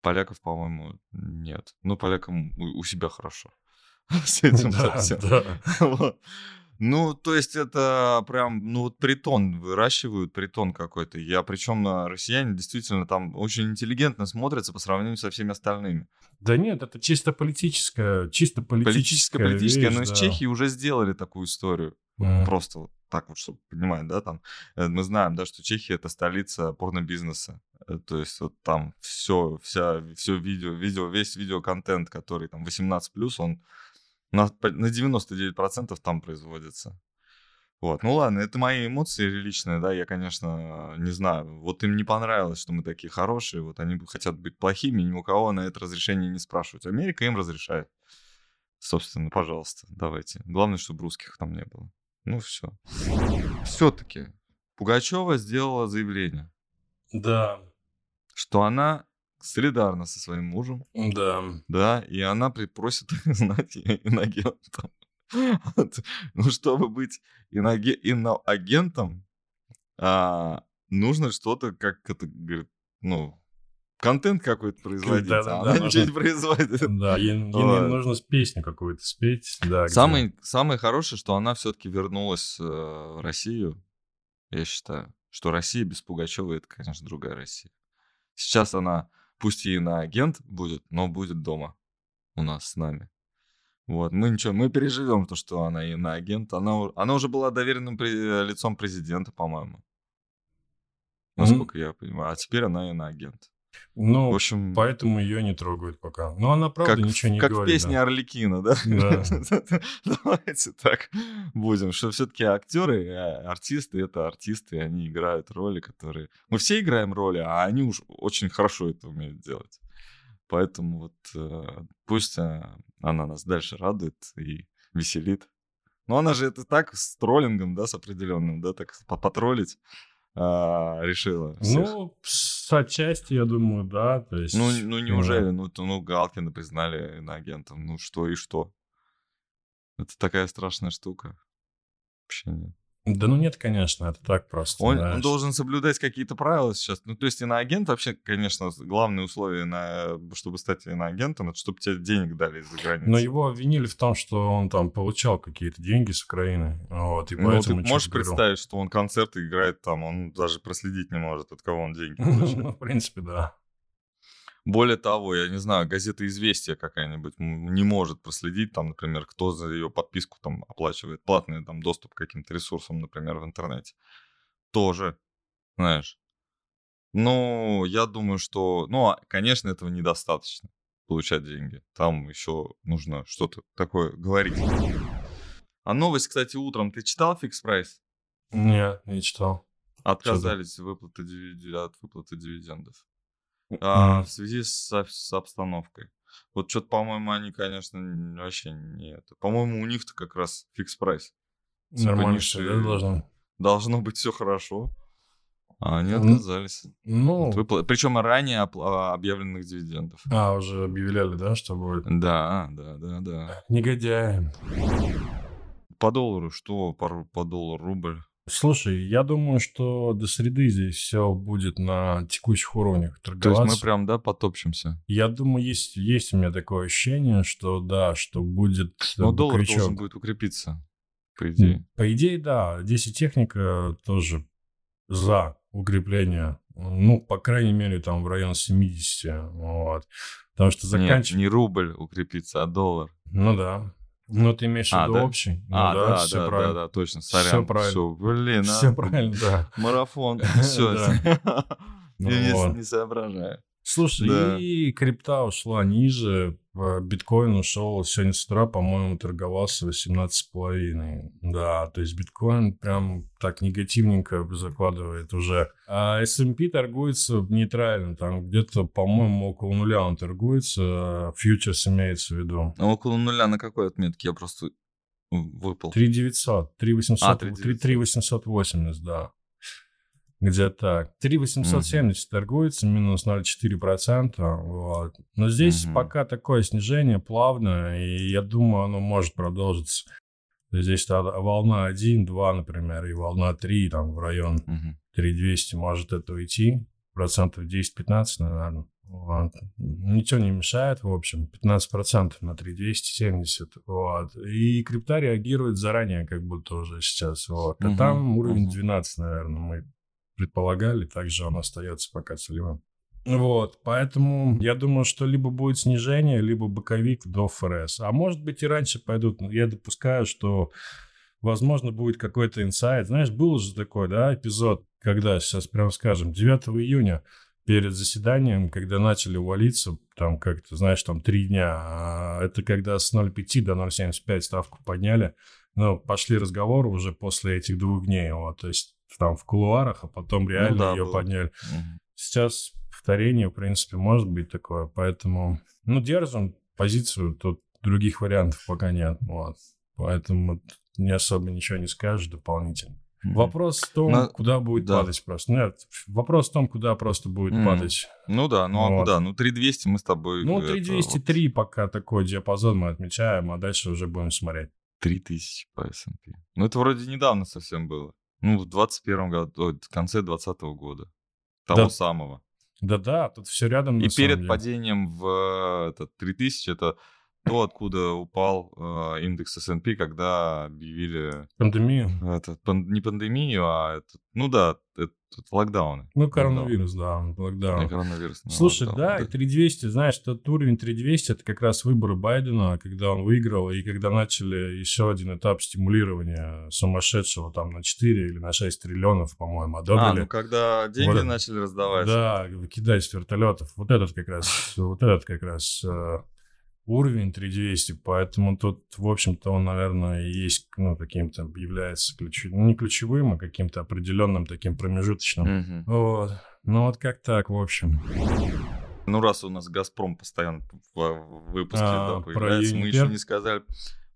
Поляков, 0.00 0.40
по-моему, 0.40 0.98
нет. 1.12 1.74
Ну, 1.82 1.96
полякам 1.96 2.52
у, 2.56 2.84
себя 2.84 3.08
хорошо. 3.08 3.50
С 4.24 4.44
этим 4.44 4.72
совсем. 4.72 5.18
Ну, 6.78 7.14
то 7.14 7.34
есть 7.34 7.56
это 7.56 8.24
прям, 8.26 8.72
ну 8.72 8.82
вот 8.82 8.98
притон, 8.98 9.58
выращивают 9.60 10.32
притон 10.32 10.72
какой-то. 10.72 11.18
Я 11.18 11.42
причем 11.42 11.82
на 11.82 12.08
россияне 12.08 12.54
действительно 12.54 13.06
там 13.06 13.34
очень 13.34 13.70
интеллигентно 13.70 14.26
смотрятся 14.26 14.72
по 14.72 14.78
сравнению 14.78 15.16
со 15.16 15.30
всеми 15.30 15.50
остальными. 15.50 16.06
Да 16.40 16.56
нет, 16.56 16.82
это 16.82 17.00
чисто 17.00 17.32
политическая, 17.32 18.28
чисто 18.28 18.62
политическая 18.62 18.92
Политическое, 18.92 19.38
политическое, 19.38 19.90
но 19.90 20.02
из 20.02 20.10
да. 20.10 20.14
Чехии 20.14 20.44
уже 20.44 20.68
сделали 20.68 21.12
такую 21.12 21.46
историю. 21.46 21.96
М. 22.20 22.44
Просто 22.44 22.80
вот 22.80 22.90
так 23.08 23.28
вот, 23.28 23.38
чтобы 23.38 23.58
понимать, 23.70 24.06
да, 24.06 24.20
там, 24.20 24.40
э, 24.76 24.86
мы 24.88 25.02
знаем, 25.02 25.34
да, 25.34 25.46
что 25.46 25.62
Чехия 25.62 25.94
это 25.94 26.08
столица 26.08 26.72
порнобизнеса. 26.72 27.60
Э, 27.88 27.98
То 27.98 28.18
есть 28.18 28.40
вот 28.40 28.54
там 28.62 28.94
все, 29.00 29.58
вся, 29.62 30.02
все 30.14 30.36
видео, 30.36 30.72
видео, 30.72 31.08
весь 31.08 31.36
видеоконтент, 31.36 32.10
который 32.10 32.48
там 32.48 32.64
18+, 32.64 33.40
он 33.40 33.60
на, 34.32 34.50
на 34.62 34.86
99% 34.86 35.96
там 36.02 36.20
производится. 36.20 36.98
Вот, 37.80 38.02
ну 38.02 38.14
ладно, 38.14 38.40
это 38.40 38.58
мои 38.58 38.88
эмоции 38.88 39.24
личные, 39.24 39.78
да, 39.78 39.92
я, 39.92 40.04
конечно, 40.04 40.96
не 40.98 41.12
знаю. 41.12 41.60
Вот 41.60 41.84
им 41.84 41.94
не 41.94 42.02
понравилось, 42.02 42.58
что 42.58 42.72
мы 42.72 42.82
такие 42.82 43.08
хорошие, 43.08 43.62
вот 43.62 43.78
они 43.78 43.98
хотят 44.06 44.36
быть 44.36 44.58
плохими, 44.58 45.02
ни 45.02 45.12
у 45.12 45.22
кого 45.22 45.52
на 45.52 45.60
это 45.60 45.78
разрешение 45.78 46.28
не 46.28 46.40
спрашивают. 46.40 46.86
Америка 46.86 47.24
им 47.24 47.36
разрешает. 47.36 47.88
Собственно, 48.80 49.30
пожалуйста, 49.30 49.86
давайте. 49.90 50.42
Главное, 50.44 50.78
чтобы 50.78 51.02
русских 51.02 51.36
там 51.38 51.52
не 51.52 51.64
было. 51.64 51.88
Ну 52.24 52.40
все. 52.40 52.76
Все-таки 53.64 54.26
Пугачева 54.74 55.38
сделала 55.38 55.86
заявление, 55.86 56.50
Да, 57.12 57.60
что 58.34 58.62
она 58.62 59.04
солидарна 59.40 60.04
со 60.04 60.18
своим 60.18 60.44
мужем, 60.46 60.84
да. 60.94 61.42
да, 61.68 62.00
и 62.08 62.20
она 62.20 62.50
просит 62.50 63.08
знать 63.24 63.76
иноагентом. 63.76 64.90
Ну, 66.34 66.50
чтобы 66.50 66.88
быть 66.88 67.20
иноагентом, 67.50 69.24
а, 69.98 70.64
нужно 70.88 71.30
что-то, 71.32 71.72
как 71.72 71.98
это 72.08 72.26
говорит, 72.26 72.68
ну, 73.00 73.40
контент 73.98 74.42
какой-то 74.42 74.80
производить, 74.82 75.26
а 75.30 75.42
Да-да-да, 75.42 75.60
она 75.60 75.72
ничего 75.74 75.84
нужно- 75.84 76.04
не 76.06 76.12
производит. 76.12 76.98
Да, 76.98 77.16
ей, 77.18 77.36
ей 77.36 77.52
Вот. 77.52 77.88
нужно 77.88 78.14
с 78.14 78.20
песню 78.20 78.62
какую-то 78.62 79.04
спеть. 79.04 79.58
Да, 79.62 79.84
где- 79.86 79.92
Самое, 79.94 80.32
самое 80.42 80.78
хорошее, 80.78 81.18
что 81.18 81.34
она 81.34 81.54
все-таки 81.54 81.88
вернулась 81.88 82.58
э, 82.60 82.62
в 82.64 83.20
Россию, 83.22 83.82
я 84.50 84.64
считаю, 84.64 85.12
что 85.30 85.50
Россия 85.50 85.84
без 85.84 86.00
Пугачева 86.00 86.54
это, 86.54 86.66
конечно, 86.68 87.06
другая 87.06 87.34
Россия. 87.34 87.70
Сейчас 88.34 88.72
она, 88.74 89.10
пусть 89.38 89.66
и 89.66 89.78
на 89.78 90.00
агент 90.00 90.40
будет, 90.44 90.84
но 90.90 91.08
будет 91.08 91.42
дома 91.42 91.76
у 92.34 92.42
нас 92.42 92.64
с 92.66 92.76
нами. 92.76 93.08
Вот, 93.86 94.12
мы 94.12 94.28
ничего, 94.30 94.52
мы 94.52 94.68
переживем 94.68 95.26
то, 95.26 95.34
что 95.34 95.62
она 95.62 95.82
и 95.84 95.94
на 95.96 96.12
агент. 96.12 96.52
Она, 96.52 96.90
она 96.94 97.14
уже 97.14 97.28
была 97.28 97.50
доверенным 97.50 97.96
пре- 97.96 98.44
лицом 98.44 98.76
президента, 98.76 99.32
по-моему. 99.32 99.82
Насколько 101.36 101.78
я 101.78 101.92
понимаю. 101.92 102.32
А 102.32 102.36
теперь 102.36 102.64
она 102.64 102.90
и 102.90 102.92
на 102.92 103.06
агент. 103.06 103.50
Ну, 103.94 104.30
В 104.30 104.34
общем, 104.36 104.74
поэтому 104.74 105.20
ее 105.20 105.42
не 105.42 105.54
трогают 105.54 105.98
пока. 106.00 106.34
Но 106.36 106.52
она, 106.52 106.68
правда, 106.70 106.96
как, 106.96 107.04
ничего 107.04 107.32
не 107.32 107.40
как 107.40 107.50
говорит. 107.50 107.74
в 107.74 107.76
песне 107.76 107.94
да. 107.94 108.02
Орликина, 108.02 108.62
да? 108.62 108.76
Да. 108.84 109.24
Давайте 110.24 110.72
так 110.72 111.10
будем, 111.52 111.92
что 111.92 112.10
все-таки 112.10 112.44
актеры, 112.44 113.06
э, 113.06 113.42
артисты 113.44 114.00
это 114.00 114.26
артисты, 114.26 114.80
они 114.80 115.08
играют 115.08 115.50
роли, 115.50 115.80
которые... 115.80 116.28
Мы 116.48 116.58
все 116.58 116.80
играем 116.80 117.12
роли, 117.12 117.38
а 117.38 117.64
они 117.64 117.82
уж 117.82 118.02
очень 118.06 118.48
хорошо 118.48 118.90
это 118.90 119.08
умеют 119.08 119.40
делать. 119.40 119.80
Поэтому 120.46 120.98
вот 120.98 121.14
э, 121.34 121.84
пусть 122.06 122.38
э, 122.38 122.62
она 123.02 123.26
нас 123.26 123.44
дальше 123.44 123.76
радует 123.76 124.16
и 124.36 124.66
веселит. 124.94 125.48
Но 126.06 126.18
она 126.18 126.34
же 126.34 126.46
это 126.46 126.64
так 126.64 126.94
с 126.94 127.16
троллингом, 127.16 127.74
да, 127.74 127.86
с 127.86 127.94
определенным, 127.94 128.60
да, 128.60 128.72
так 128.72 128.94
по- 129.06 129.18
потроллить 129.18 129.78
а, 130.40 131.00
решила. 131.02 131.56
всех. 131.60 131.84
Ну, 131.84 132.16
с 132.22 132.72
отчасти, 132.72 133.34
я 133.34 133.44
думаю, 133.44 133.84
да. 133.84 134.20
То 134.20 134.36
есть, 134.36 134.54
Ну, 134.54 134.70
ну 134.82 134.98
неужели? 135.00 135.50
Ну, 135.50 135.68
то- 135.68 135.84
ну, 135.84 136.00
Галкина 136.00 136.52
признали 136.52 137.18
иноагентом. 137.18 137.84
Ну, 137.84 137.98
что 137.98 138.28
и 138.28 138.34
что? 138.34 138.72
Это 139.98 140.16
такая 140.18 140.46
страшная 140.46 140.90
штука. 140.90 141.36
Вообще 142.22 142.50
нет. 142.50 142.72
Да 143.16 143.26
ну 143.26 143.36
нет, 143.36 143.56
конечно, 143.56 144.06
это 144.06 144.18
так 144.24 144.48
просто. 144.48 144.82
Он, 144.84 144.98
он 144.98 145.20
должен 145.20 145.52
соблюдать 145.52 145.98
какие-то 145.98 146.34
правила 146.34 146.74
сейчас. 146.74 147.02
Ну, 147.04 147.16
то 147.16 147.26
есть 147.26 147.40
иноагент 147.42 147.88
вообще, 147.88 148.14
конечно, 148.14 148.70
главное 148.78 149.24
условие, 149.24 149.64
на, 149.64 150.18
чтобы 150.34 150.58
стать 150.58 150.86
иноагентом, 150.86 151.50
это 151.50 151.58
чтобы 151.58 151.78
тебе 151.78 151.98
денег 151.98 152.36
дали 152.36 152.60
из-за 152.60 152.76
границы. 152.82 153.10
Но 153.10 153.18
его 153.18 153.46
обвинили 153.46 153.86
в 153.86 153.96
том, 153.96 154.14
что 154.14 154.50
он 154.50 154.68
там 154.68 154.90
получал 154.90 155.38
какие-то 155.38 155.82
деньги 155.82 156.12
с 156.12 156.22
Украины. 156.24 156.78
Вот, 156.90 157.32
и 157.32 157.36
Ну, 157.36 157.60
ты 157.60 157.74
можешь 157.74 158.10
представить, 158.10 158.58
что 158.58 158.76
он 158.76 158.88
концерты 158.88 159.46
играет 159.46 159.80
там, 159.82 160.02
он 160.02 160.32
даже 160.32 160.60
проследить 160.60 161.10
не 161.10 161.18
может, 161.18 161.52
от 161.52 161.62
кого 161.62 161.82
он 161.82 161.92
деньги 161.92 162.16
получил. 162.22 162.58
Ну, 162.58 162.72
в 162.72 162.78
принципе, 162.78 163.20
да. 163.20 163.54
Более 164.68 164.98
того, 164.98 165.34
я 165.34 165.48
не 165.48 165.56
знаю, 165.56 165.88
газета 165.88 166.26
«Известия» 166.26 166.76
какая-нибудь 166.76 167.38
не 167.38 167.84
может 167.84 168.20
проследить, 168.20 168.74
там, 168.74 168.88
например, 168.88 169.24
кто 169.24 169.50
за 169.50 169.70
ее 169.70 169.88
подписку 169.88 170.36
там 170.42 170.62
оплачивает 170.68 171.24
платный 171.24 171.64
там 171.64 171.82
доступ 171.82 172.12
к 172.12 172.18
каким-то 172.18 172.52
ресурсам, 172.52 173.00
например, 173.00 173.38
в 173.38 173.46
интернете. 173.46 173.94
Тоже, 174.70 175.18
знаешь. 175.78 176.18
Ну, 177.14 177.86
я 177.86 178.04
думаю, 178.04 178.38
что, 178.38 178.86
ну, 178.90 179.06
а, 179.06 179.18
конечно, 179.26 179.70
этого 179.70 179.88
недостаточно 179.88 180.68
получать 181.06 181.44
деньги. 181.44 181.82
Там 181.94 182.28
еще 182.28 182.74
нужно 182.82 183.24
что-то 183.24 183.62
такое 183.74 184.12
говорить. 184.12 184.58
А 185.84 185.94
новость, 185.94 186.28
кстати, 186.28 186.58
утром 186.58 186.92
ты 186.92 187.00
читал 187.00 187.38
Fix 187.38 187.62
Price? 187.62 188.02
Нет, 188.50 189.00
не 189.06 189.22
читал. 189.22 189.66
Отказались 190.04 190.78
выплаты 190.78 191.22
от 191.74 191.94
выплаты 192.02 192.36
дивидендов. 192.36 193.06
А, 193.80 194.22
в 194.22 194.28
связи 194.30 194.62
с, 194.62 194.88
с 195.06 195.32
обстановкой. 195.32 196.08
Вот 196.54 196.70
что-то, 196.70 196.88
по-моему, 196.88 197.30
они, 197.32 197.52
конечно, 197.52 198.00
вообще 198.40 198.72
не 198.72 199.12
это. 199.14 199.34
По-моему, 199.40 199.82
у 199.82 199.86
них-то 199.86 200.14
как 200.14 200.34
раз 200.36 200.66
Fix 200.72 200.96
Price. 200.96 201.32
Нормально 201.90 202.38
все, 202.38 202.58
да, 202.64 202.82
должно? 202.82 203.30
Должно 203.58 204.00
быть 204.00 204.16
все 204.16 204.32
хорошо. 204.32 204.90
А 205.80 205.98
они 205.98 206.12
Ну, 206.12 206.18
отказались. 206.34 206.86
Ну, 207.04 207.52
Причем 207.84 208.18
ранее 208.18 208.58
опла- 208.64 209.10
а, 209.10 209.14
объявленных 209.14 209.64
дивидендов. 209.64 210.20
а, 210.30 210.54
уже 210.54 210.84
объявляли, 210.84 211.36
да, 211.36 211.54
что 211.54 211.76
будет? 211.76 212.04
Да, 212.20 212.68
да, 212.72 212.96
да, 212.96 213.20
да. 213.20 213.64
Негодяи. 213.68 214.50
По 215.98 216.10
доллару 216.10 216.50
что? 216.50 216.92
По, 216.92 217.24
по 217.32 217.44
доллару 217.44 217.84
рубль. 217.84 218.20
Слушай, 218.48 219.06
я 219.06 219.22
думаю, 219.22 219.60
что 219.60 220.12
до 220.12 220.26
среды 220.26 220.68
здесь 220.68 220.96
все 220.96 221.32
будет 221.32 221.78
на 221.78 222.26
текущих 222.26 222.74
уровнях 222.76 223.20
То 223.20 223.32
есть 223.32 223.42
торговаться. 223.42 223.76
мы 223.76 223.80
прям, 223.80 224.06
да, 224.06 224.18
потопчемся. 224.18 225.02
Я 225.06 225.28
думаю, 225.28 225.64
есть, 225.64 225.96
есть 225.96 226.32
у 226.32 226.36
меня 226.36 226.50
такое 226.50 226.86
ощущение, 226.86 227.42
что 227.44 227.80
да, 227.80 228.14
что 228.14 228.42
будет 228.42 228.94
э, 229.18 229.22
Но 229.22 229.32
доллар 229.32 229.60
букрячок. 229.60 229.78
должен 229.78 229.96
будет 229.96 230.14
укрепиться, 230.14 230.84
по 231.38 231.50
идее. 231.50 231.86
По 231.94 232.12
идее, 232.12 232.38
да. 232.38 232.82
Здесь 232.82 233.06
и 233.06 233.12
техника 233.12 233.96
тоже 234.04 234.46
за 235.08 235.56
укрепление. 235.70 236.58
Ну, 236.74 237.20
по 237.20 237.38
крайней 237.38 237.72
мере, 237.72 238.00
там 238.00 238.22
в 238.22 238.28
район 238.28 238.54
70. 238.54 239.50
Вот. 239.52 240.04
Потому 240.52 240.70
что 240.70 240.86
Нет, 240.86 240.90
заканчивать... 240.90 241.38
не 241.38 241.48
рубль 241.48 241.94
укрепится, 241.96 242.62
а 242.62 242.66
доллар. 242.66 243.10
Ну 243.26 243.56
да. 243.56 243.94
Ну, 244.28 244.52
ты 244.54 244.66
имеешь 244.66 244.90
в 244.90 244.94
А, 244.94 245.04
виду 245.04 245.14
да? 245.14 245.24
общий? 245.24 245.62
Ну 245.68 245.76
а, 245.76 245.94
да, 245.94 246.06
да, 246.08 246.26
да, 246.30 246.46
правильно. 246.48 246.74
да, 246.74 246.88
точно. 246.88 247.20
Всё 247.22 247.38
Сорян. 247.38 247.66
правильно. 247.66 247.90
Всё, 247.90 248.10
блин, 248.10 248.60
а. 248.60 248.62
Все 248.62 248.92
правильно, 248.92 249.34
да. 249.40 249.70
Марафон. 249.78 250.40
Все. 250.62 250.94
Ну 252.20 252.30
Я 252.30 252.54
вот. 252.54 252.74
не, 252.76 252.82
соображаю. 252.82 253.62
Слушай, 253.82 254.28
Да. 254.28 254.58
и 254.58 254.90
крипта 254.92 255.44
ушла 255.44 255.84
ниже, 255.84 256.58
биткоин 257.00 257.56
ушел 257.56 258.04
сегодня 258.04 258.32
с 258.32 258.44
утра, 258.44 258.66
по-моему, 258.66 259.18
торговался 259.18 259.88
18,5. 259.88 261.30
Да, 261.42 261.86
то 261.88 262.00
есть 262.00 262.16
биткоин 262.16 262.74
прям 262.74 263.28
так 263.40 263.60
негативненько 263.62 264.46
закладывает 264.52 265.32
уже. 265.34 265.70
А 265.86 266.20
S&P 266.22 266.68
торгуется 266.68 267.46
нейтрально, 267.48 268.16
там 268.16 268.46
где-то, 268.46 268.84
по-моему, 268.84 269.50
около 269.50 269.72
нуля 269.74 270.02
он 270.02 270.16
торгуется, 270.16 271.32
фьючерс 271.36 271.88
имеется 271.88 272.34
в 272.34 272.38
виду. 272.38 272.74
А 272.78 272.86
около 272.86 273.16
нуля 273.16 273.46
на 273.46 273.58
какой 273.58 273.88
отметке? 273.88 274.28
Я 274.28 274.34
просто 274.34 274.70
выпал. 275.30 275.90
3900, 275.90 276.76
3800, 276.76 277.28
а, 277.28 277.36
3880, 277.36 279.02
да. 279.02 279.32
Где 280.40 280.70
так. 280.70 281.18
3870 281.18 282.14
mm-hmm. 282.14 282.30
торгуется, 282.30 282.86
минус 282.86 283.26
0,4%. 283.26 284.62
Вот. 284.62 285.16
Но 285.34 285.50
здесь 285.50 285.84
mm-hmm. 285.84 285.92
пока 285.94 286.24
такое 286.24 286.62
снижение 286.62 287.18
плавное, 287.18 288.00
и 288.00 288.28
я 288.30 288.42
думаю, 288.42 288.84
оно 288.84 289.00
может 289.00 289.34
продолжиться. 289.34 290.08
Здесь 290.70 291.08
волна 291.08 291.86
1, 291.86 292.26
2, 292.26 292.52
например, 292.54 293.04
и 293.06 293.14
волна 293.14 293.54
3, 293.54 293.90
там, 293.90 294.12
в 294.12 294.18
район 294.18 294.58
mm-hmm. 294.58 294.94
3200 295.14 295.76
может 295.76 296.12
это 296.12 296.32
уйти. 296.34 296.86
Процентов 297.14 297.64
10-15, 297.64 298.24
наверное. 298.38 298.84
Вот. 299.08 299.52
Ничего 299.78 300.38
не 300.38 300.50
мешает, 300.50 301.02
в 301.02 301.10
общем, 301.10 301.50
15% 301.64 302.34
на 302.42 302.54
3270, 302.54 303.72
вот. 303.86 304.36
И 304.36 304.82
крипта 304.84 305.18
реагирует 305.18 305.78
заранее, 305.78 306.26
как 306.26 306.46
будто 306.46 306.76
уже 306.76 307.00
сейчас, 307.00 307.48
вот. 307.48 307.82
А 307.82 307.96
там 307.96 308.36
уровень 308.36 308.68
uh 308.68 308.72
12, 308.72 309.18
наверное, 309.18 309.60
мы 309.60 309.84
предполагали, 310.38 311.04
также 311.04 311.44
он 311.44 311.58
остается 311.58 312.10
пока 312.12 312.36
целевым. 312.36 312.80
Вот, 313.26 313.80
поэтому 313.84 314.58
я 314.62 314.74
думаю, 314.74 315.04
что 315.04 315.26
либо 315.26 315.50
будет 315.50 315.78
снижение, 315.78 316.40
либо 316.40 316.66
боковик 316.66 317.26
до 317.26 317.46
ФРС. 317.46 318.00
А 318.00 318.10
может 318.10 318.42
быть 318.42 318.62
и 318.62 318.66
раньше 318.66 319.04
пойдут. 319.04 319.42
Я 319.42 319.66
допускаю, 319.66 320.24
что, 320.24 320.70
возможно, 321.42 321.92
будет 321.92 322.16
какой-то 322.16 322.62
инсайт. 322.62 323.08
Знаешь, 323.08 323.30
был 323.30 323.58
же 323.58 323.74
такой, 323.74 324.08
да, 324.08 324.32
эпизод, 324.34 324.86
когда, 325.00 325.40
сейчас 325.40 325.66
прямо 325.66 325.90
скажем, 325.90 326.32
9 326.32 326.68
июня 326.80 327.22
перед 327.66 327.92
заседанием, 327.92 328.70
когда 328.70 328.98
начали 328.98 329.36
валиться, 329.36 329.98
там 330.16 330.38
как-то, 330.38 330.76
знаешь, 330.76 331.02
там 331.02 331.20
три 331.20 331.48
дня, 331.48 331.74
а 331.74 332.40
это 332.42 332.62
когда 332.62 332.98
с 332.98 333.14
0,5 333.14 333.60
до 333.60 333.72
0,75 333.72 334.40
ставку 334.40 334.82
подняли, 334.84 335.34
ну, 335.74 335.98
пошли 335.98 336.38
разговоры 336.38 336.88
уже 336.88 337.12
после 337.12 337.58
этих 337.58 337.76
двух 337.76 338.06
дней, 338.06 338.32
вот, 338.32 338.62
то 338.62 338.68
есть 338.68 338.97
там 339.16 339.36
в 339.36 339.44
кулуарах, 339.44 340.04
а 340.04 340.08
потом 340.08 340.44
ну 340.44 340.50
реально 340.50 340.70
ну, 340.70 340.78
да, 340.78 340.90
ее 340.92 341.04
было. 341.04 341.12
подняли. 341.12 341.46
Угу. 341.46 341.82
Сейчас 342.14 342.72
повторение, 342.90 343.48
в 343.48 343.52
принципе, 343.52 343.96
может 343.96 344.28
быть 344.28 344.50
такое, 344.50 344.86
поэтому, 344.86 345.60
ну, 345.84 346.00
держим 346.00 346.54
позицию, 346.76 347.34
тут 347.34 347.62
других 347.82 348.20
вариантов 348.20 348.62
пока 348.66 348.92
нет, 348.92 349.18
вот. 349.20 349.56
Поэтому 349.96 350.60
не 350.96 351.10
особо 351.10 351.50
ничего 351.50 351.78
не 351.78 351.86
скажешь 351.86 352.28
дополнительно. 352.28 352.96
Mm-hmm. 352.96 353.32
Вопрос 353.34 353.80
в 353.80 353.92
том, 353.92 354.12
Но... 354.12 354.28
куда 354.28 354.60
будет 354.60 354.84
да. 354.84 355.00
падать 355.00 355.24
просто. 355.24 355.52
Нет, 355.52 355.74
вопрос 356.06 356.50
в 356.50 356.52
том, 356.52 356.68
куда 356.68 356.94
просто 356.94 357.28
будет 357.28 357.52
mm-hmm. 357.52 357.64
падать. 357.64 358.08
Ну 358.28 358.46
да, 358.46 358.68
ну 358.68 358.78
а 358.78 358.90
вот. 358.90 358.96
а 358.96 359.00
куда? 359.00 359.20
Ну 359.20 359.34
3200 359.34 359.88
мы 359.88 359.98
с 359.98 360.04
тобой... 360.04 360.44
Ну 360.44 360.60
3203 360.60 361.48
вот... 361.48 361.54
пока 361.54 361.88
такой 361.88 362.24
диапазон 362.24 362.78
мы 362.78 362.90
отмечаем, 362.90 363.50
а 363.50 363.58
дальше 363.58 363.90
уже 363.90 364.06
будем 364.06 364.30
смотреть. 364.30 364.70
3000 365.00 365.68
по 365.74 365.82
S&P. 365.82 366.32
Ну 366.54 366.66
это 366.66 366.78
вроде 366.78 367.10
недавно 367.10 367.44
совсем 367.44 367.88
было. 367.88 368.12
Ну, 368.40 368.58
в 368.58 368.66
21 368.66 369.30
году, 369.30 369.78
в 369.80 369.88
конце 369.88 370.22
2020 370.22 370.60
года. 370.76 371.10
Того 371.66 371.82
да. 371.82 371.90
самого. 371.90 372.42
Да-да, 372.80 373.28
тут 373.28 373.48
все 373.48 373.68
рядом. 373.68 374.00
И 374.00 374.08
перед 374.08 374.46
падением 374.46 375.08
в 375.08 375.88
этот, 375.90 376.16
3000 376.16 376.70
это 376.70 376.96
то, 377.48 377.62
откуда 377.62 378.12
упал 378.12 378.72
э, 378.76 379.24
индекс 379.24 379.56
S&P, 379.58 379.96
когда 379.96 380.66
объявили... 380.66 381.48
Пандемию? 381.56 382.10
Это, 382.34 382.56
пан, 382.64 382.90
не 382.90 383.00
пандемию, 383.00 383.64
а... 383.66 383.96
Это, 383.98 384.18
ну 384.34 384.48
да, 384.48 384.76
это, 384.96 385.12
локдауны. 385.50 386.08
Ну, 386.14 386.28
коронавирус, 386.28 386.94
локдаун. 386.94 387.34
да, 387.34 387.42
локдаун. 387.42 387.82
Не 387.82 387.88
коронавирус. 387.88 388.42
Слушай, 388.48 388.88
локдаун, 388.88 389.08
да, 389.08 389.18
да, 389.18 389.24
и 389.24 389.26
3200, 389.26 389.86
знаешь, 389.86 390.18
тот 390.18 390.48
уровень 390.48 390.76
3200, 390.76 391.32
это 391.32 391.44
как 391.44 391.60
раз 391.62 391.84
выборы 391.84 392.16
Байдена, 392.16 392.78
когда 392.78 393.10
он 393.10 393.24
выиграл, 393.24 393.70
и 393.70 393.82
когда 393.82 394.10
начали 394.10 394.78
еще 394.78 395.10
один 395.10 395.36
этап 395.36 395.62
стимулирования 395.62 396.68
сумасшедшего 396.70 397.52
там 397.52 397.70
на 397.70 397.82
4 397.82 398.26
или 398.26 398.38
на 398.38 398.52
6 398.52 398.82
триллионов, 398.82 399.36
по-моему, 399.36 399.78
одобрили. 399.78 400.20
А, 400.20 400.22
ну 400.22 400.26
когда 400.26 400.88
деньги 400.88 401.16
вот, 401.16 401.24
начали 401.24 401.58
раздавать. 401.58 402.06
Да, 402.06 402.46
выкидать 402.50 403.04
с 403.04 403.12
вертолетов. 403.12 403.72
Вот 403.76 403.90
этот 403.90 404.12
как 404.12 404.28
раз, 404.28 404.74
вот 404.76 405.02
этот 405.02 405.24
как 405.24 405.42
раз 405.42 405.84
э, 405.84 406.18
уровень 406.88 407.32
3200, 407.32 408.00
поэтому 408.04 408.56
тут, 408.56 408.84
в 408.96 409.08
общем-то, 409.08 409.52
он, 409.52 409.64
наверное, 409.64 410.26
есть, 410.26 410.68
ну, 410.76 410.96
каким-то 410.96 411.42
является 411.56 412.16
ключевым, 412.16 412.60
ну, 412.60 412.66
не 412.66 412.74
ключевым, 412.74 413.34
а 413.34 413.38
каким-то 413.38 413.80
определенным 413.80 414.46
таким 414.46 414.76
промежуточным. 414.76 415.46
Mm-hmm. 415.46 415.82
Вот. 415.86 416.32
Ну, 416.64 416.86
вот 416.86 416.96
как 416.96 417.22
так, 417.22 417.50
в 417.50 417.56
общем. 417.56 418.00
Ну, 419.06 419.20
раз 419.20 419.44
у 419.44 419.50
нас 419.50 419.68
«Газпром» 419.68 420.16
постоянно 420.16 420.60
в 420.94 421.50
выпуске 421.52 421.84
а, 421.84 422.16
да, 422.16 422.20
появляется, 422.20 422.76
мы 422.76 422.88
еще 422.88 423.08
не 423.08 423.18
сказали 423.18 423.62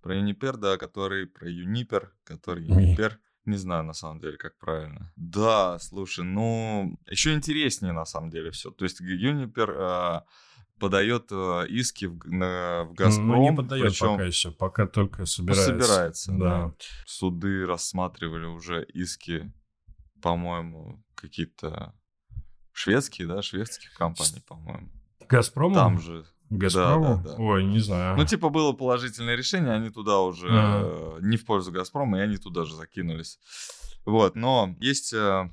про 0.03 0.17
Юнипер, 0.17 0.57
да, 0.57 0.77
который, 0.77 1.27
про 1.27 1.49
Юнипер, 1.49 2.13
который 2.25 2.65
Юнипер. 2.65 3.19
Не 3.45 3.57
знаю, 3.57 3.83
на 3.85 3.93
самом 3.93 4.21
деле, 4.21 4.37
как 4.37 4.57
правильно. 4.59 5.13
Да, 5.17 5.79
слушай, 5.81 6.25
ну, 6.25 6.97
еще 7.11 7.35
интереснее, 7.35 7.93
на 7.93 8.05
самом 8.05 8.31
деле, 8.31 8.51
все. 8.51 8.71
То 8.71 8.85
есть 8.85 9.01
Юнипер... 9.01 10.25
Подает 10.83 11.29
э, 11.31 11.67
иски 11.69 12.07
в, 12.07 12.27
на, 12.27 12.85
в 12.91 12.95
Газпром. 12.95 13.29
Ну, 13.29 13.43
не 13.43 13.53
подает 13.55 13.91
причем... 13.91 14.09
пока 14.09 14.25
еще, 14.25 14.51
пока 14.51 14.87
только 14.89 15.27
собирается. 15.27 15.67
Собирается, 15.67 16.33
да. 16.33 16.39
да. 16.39 16.75
Суды 17.07 17.65
рассматривали 17.67 18.47
уже 18.47 18.85
иски, 18.93 19.53
по-моему, 20.21 21.01
какие-то 21.15 21.95
шведские, 22.73 23.29
да, 23.29 23.43
шведских 23.43 23.95
компаний, 23.95 24.43
по-моему. 24.45 24.91
Газпром? 25.29 25.73
Там 25.73 26.01
же. 26.01 26.27
Газпрому? 26.51 27.17
Да, 27.19 27.23
да, 27.23 27.37
да. 27.37 27.43
Ой, 27.43 27.65
не 27.65 27.79
знаю. 27.79 28.17
Ну, 28.17 28.25
типа, 28.25 28.49
было 28.49 28.73
положительное 28.73 29.37
решение, 29.37 29.73
они 29.73 29.91
туда 29.91 30.19
уже 30.19 30.49
а. 30.51 31.19
не 31.21 31.37
в 31.37 31.45
пользу 31.45 31.71
Газпрома, 31.71 32.19
и 32.19 32.23
они 32.23 32.39
туда 32.39 32.65
же 32.65 32.75
закинулись. 32.75 33.39
Вот, 34.05 34.35
но 34.35 34.75
есть 34.81 35.13
э, 35.13 35.49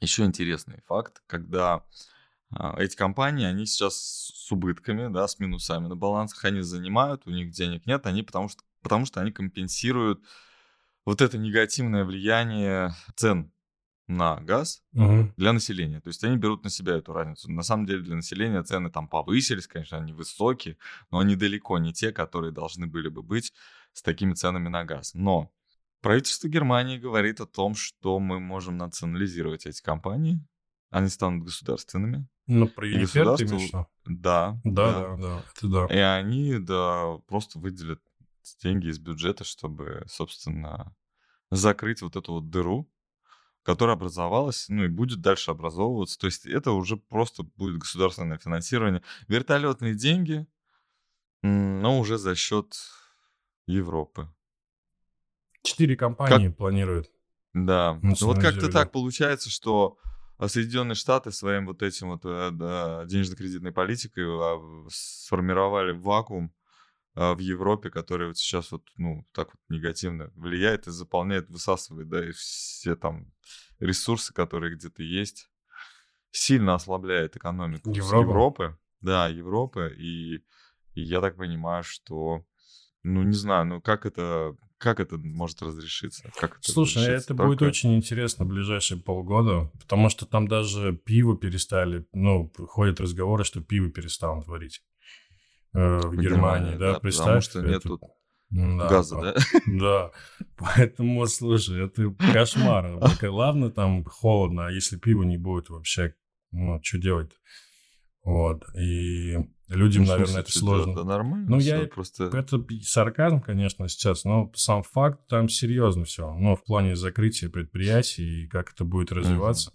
еще 0.00 0.24
интересный 0.24 0.80
факт, 0.86 1.22
когда 1.26 1.84
эти 2.78 2.96
компании, 2.96 3.46
они 3.46 3.66
сейчас 3.66 3.94
с 4.34 4.52
убытками, 4.52 5.12
да, 5.12 5.26
с 5.26 5.38
минусами 5.38 5.86
на 5.88 5.96
балансах, 5.96 6.44
они 6.44 6.60
занимают, 6.60 7.26
у 7.26 7.30
них 7.30 7.50
денег 7.50 7.86
нет, 7.86 8.06
они 8.06 8.22
потому 8.22 8.48
что, 8.48 8.62
потому 8.82 9.06
что 9.06 9.20
они 9.20 9.32
компенсируют 9.32 10.22
вот 11.04 11.20
это 11.20 11.38
негативное 11.38 12.04
влияние 12.04 12.94
цен 13.14 13.52
на 14.08 14.36
газ 14.40 14.82
угу. 14.92 15.32
для 15.36 15.52
населения. 15.52 16.00
То 16.00 16.08
есть 16.08 16.22
они 16.22 16.36
берут 16.36 16.64
на 16.64 16.70
себя 16.70 16.94
эту 16.94 17.12
разницу. 17.12 17.50
На 17.50 17.62
самом 17.62 17.86
деле 17.86 18.02
для 18.02 18.14
населения 18.14 18.62
цены 18.62 18.90
там 18.90 19.08
повысились, 19.08 19.66
конечно, 19.66 19.98
они 19.98 20.12
высокие, 20.12 20.76
но 21.10 21.18
они 21.18 21.34
далеко 21.34 21.78
не 21.78 21.92
те, 21.92 22.12
которые 22.12 22.52
должны 22.52 22.86
были 22.86 23.08
бы 23.08 23.22
быть 23.22 23.52
с 23.92 24.02
такими 24.02 24.34
ценами 24.34 24.68
на 24.68 24.84
газ. 24.84 25.14
Но 25.14 25.50
правительство 26.02 26.48
Германии 26.48 26.98
говорит 26.98 27.40
о 27.40 27.46
том, 27.46 27.74
что 27.74 28.18
мы 28.20 28.38
можем 28.38 28.76
национализировать 28.76 29.66
эти 29.66 29.82
компании, 29.82 30.40
они 30.90 31.08
станут 31.08 31.44
государственными. 31.44 32.28
Ну, 32.46 32.68
про 32.68 32.86
Юнипер 32.86 33.36
ты 33.36 33.44
имеешь 33.44 33.70
Да, 34.04 34.60
да. 34.62 34.62
Да, 34.64 35.16
да, 35.16 35.42
это 35.56 35.68
да. 35.68 35.86
И 35.86 35.98
они, 35.98 36.58
да, 36.58 37.18
просто 37.26 37.58
выделят 37.58 38.00
деньги 38.62 38.88
из 38.88 38.98
бюджета, 38.98 39.44
чтобы, 39.44 40.04
собственно, 40.06 40.94
закрыть 41.50 42.02
вот 42.02 42.16
эту 42.16 42.34
вот 42.34 42.50
дыру, 42.50 42.88
которая 43.62 43.96
образовалась, 43.96 44.66
ну 44.68 44.84
и 44.84 44.88
будет 44.88 45.20
дальше 45.20 45.50
образовываться. 45.50 46.18
То 46.18 46.26
есть 46.26 46.46
это 46.46 46.70
уже 46.70 46.96
просто 46.96 47.42
будет 47.42 47.78
государственное 47.78 48.38
финансирование. 48.38 49.02
Вертолетные 49.26 49.94
деньги, 49.94 50.46
но 51.42 51.98
уже 51.98 52.18
за 52.18 52.36
счет 52.36 52.76
Европы. 53.66 54.28
Четыре 55.62 55.96
компании 55.96 56.48
как... 56.48 56.56
планируют. 56.56 57.10
Да. 57.54 57.98
Ну, 58.02 58.14
вот 58.20 58.38
как-то 58.38 58.70
так 58.70 58.92
получается, 58.92 59.50
что 59.50 59.98
Соединенные 60.38 60.94
Штаты 60.94 61.32
своим 61.32 61.66
вот 61.66 61.82
этим 61.82 62.08
вот 62.08 62.20
э, 62.24 63.06
денежно-кредитной 63.06 63.72
политикой 63.72 64.24
а, 64.26 64.86
сформировали 64.90 65.92
вакуум 65.92 66.52
а, 67.14 67.34
в 67.34 67.38
Европе, 67.38 67.88
который 67.88 68.28
вот 68.28 68.36
сейчас 68.36 68.70
вот, 68.70 68.82
ну, 68.96 69.26
так 69.32 69.48
вот 69.48 69.60
негативно 69.70 70.30
влияет 70.34 70.86
и 70.86 70.90
заполняет, 70.90 71.48
высасывает, 71.48 72.08
да, 72.08 72.28
и 72.28 72.32
все 72.32 72.96
там 72.96 73.32
ресурсы, 73.80 74.34
которые 74.34 74.76
где-то 74.76 75.02
есть, 75.02 75.48
сильно 76.30 76.74
ослабляет 76.74 77.36
экономику 77.36 77.90
Европа. 77.90 78.20
Европы. 78.20 78.78
Да, 79.00 79.28
Европы. 79.28 79.94
И, 79.96 80.44
и 80.94 81.02
я 81.02 81.20
так 81.20 81.36
понимаю, 81.36 81.82
что, 81.82 82.44
ну, 83.02 83.22
не 83.22 83.34
знаю, 83.34 83.66
ну, 83.66 83.80
как 83.80 84.04
это 84.04 84.54
как 84.78 85.00
это 85.00 85.16
может 85.18 85.62
разрешиться? 85.62 86.30
Как 86.38 86.58
это 86.58 86.70
Слушай, 86.72 86.98
разрешится? 86.98 87.32
это 87.32 87.36
Только... 87.42 87.46
будет 87.46 87.62
очень 87.62 87.94
интересно 87.96 88.44
в 88.44 88.48
ближайшие 88.48 89.00
полгода, 89.00 89.70
потому 89.80 90.08
что 90.10 90.26
там 90.26 90.48
даже 90.48 90.94
пиво 90.96 91.36
перестали, 91.36 92.06
ну, 92.12 92.52
ходят 92.68 93.00
разговоры, 93.00 93.44
что 93.44 93.60
пиво 93.62 93.90
перестанут 93.90 94.46
варить. 94.46 94.82
э, 95.74 96.00
в 96.00 96.16
Германии, 96.16 96.72
да, 96.76 96.94
Потому 96.94 97.00
представь. 97.00 97.44
что 97.44 97.60
нет 97.60 97.76
это- 97.80 97.88
тут 97.88 98.00
Да, 98.50 98.88
газа, 98.88 99.14
по- 99.16 99.22
да? 99.22 99.34
Да, 99.66 100.10
поэтому, 100.56 101.26
слушай, 101.26 101.84
это 101.84 102.14
кошмар. 102.32 102.98
Только 103.00 103.30
Ладно, 103.30 103.70
там 103.70 104.04
холодно, 104.04 104.66
а 104.68 104.70
если 104.70 104.96
пива 104.96 105.22
не 105.24 105.36
будет 105.36 105.68
вообще, 105.68 106.14
ну, 106.52 106.80
что 106.82 106.98
делать 106.98 107.32
Вот, 108.24 108.62
и 108.74 109.36
людям, 109.68 110.02
Ну, 110.04 110.08
наверное, 110.10 110.26
смысле, 110.26 110.40
это 110.42 110.58
сложно. 110.58 110.94
Да 110.94 111.04
нормально. 111.04 111.46
Ну, 111.48 111.58
всё, 111.58 111.82
я- 111.82 111.86
просто... 111.88 112.24
Это 112.24 112.64
сарказм, 112.82 113.40
конечно, 113.40 113.88
сейчас, 113.88 114.24
но 114.24 114.50
сам 114.54 114.82
факт 114.82 115.26
там 115.28 115.48
серьезно 115.48 116.04
все. 116.04 116.32
Ну, 116.34 116.54
в 116.56 116.64
плане 116.64 116.96
закрытия 116.96 117.48
предприятий 117.48 118.44
и 118.44 118.46
как 118.48 118.72
это 118.72 118.84
будет 118.84 119.12
развиваться. 119.12 119.72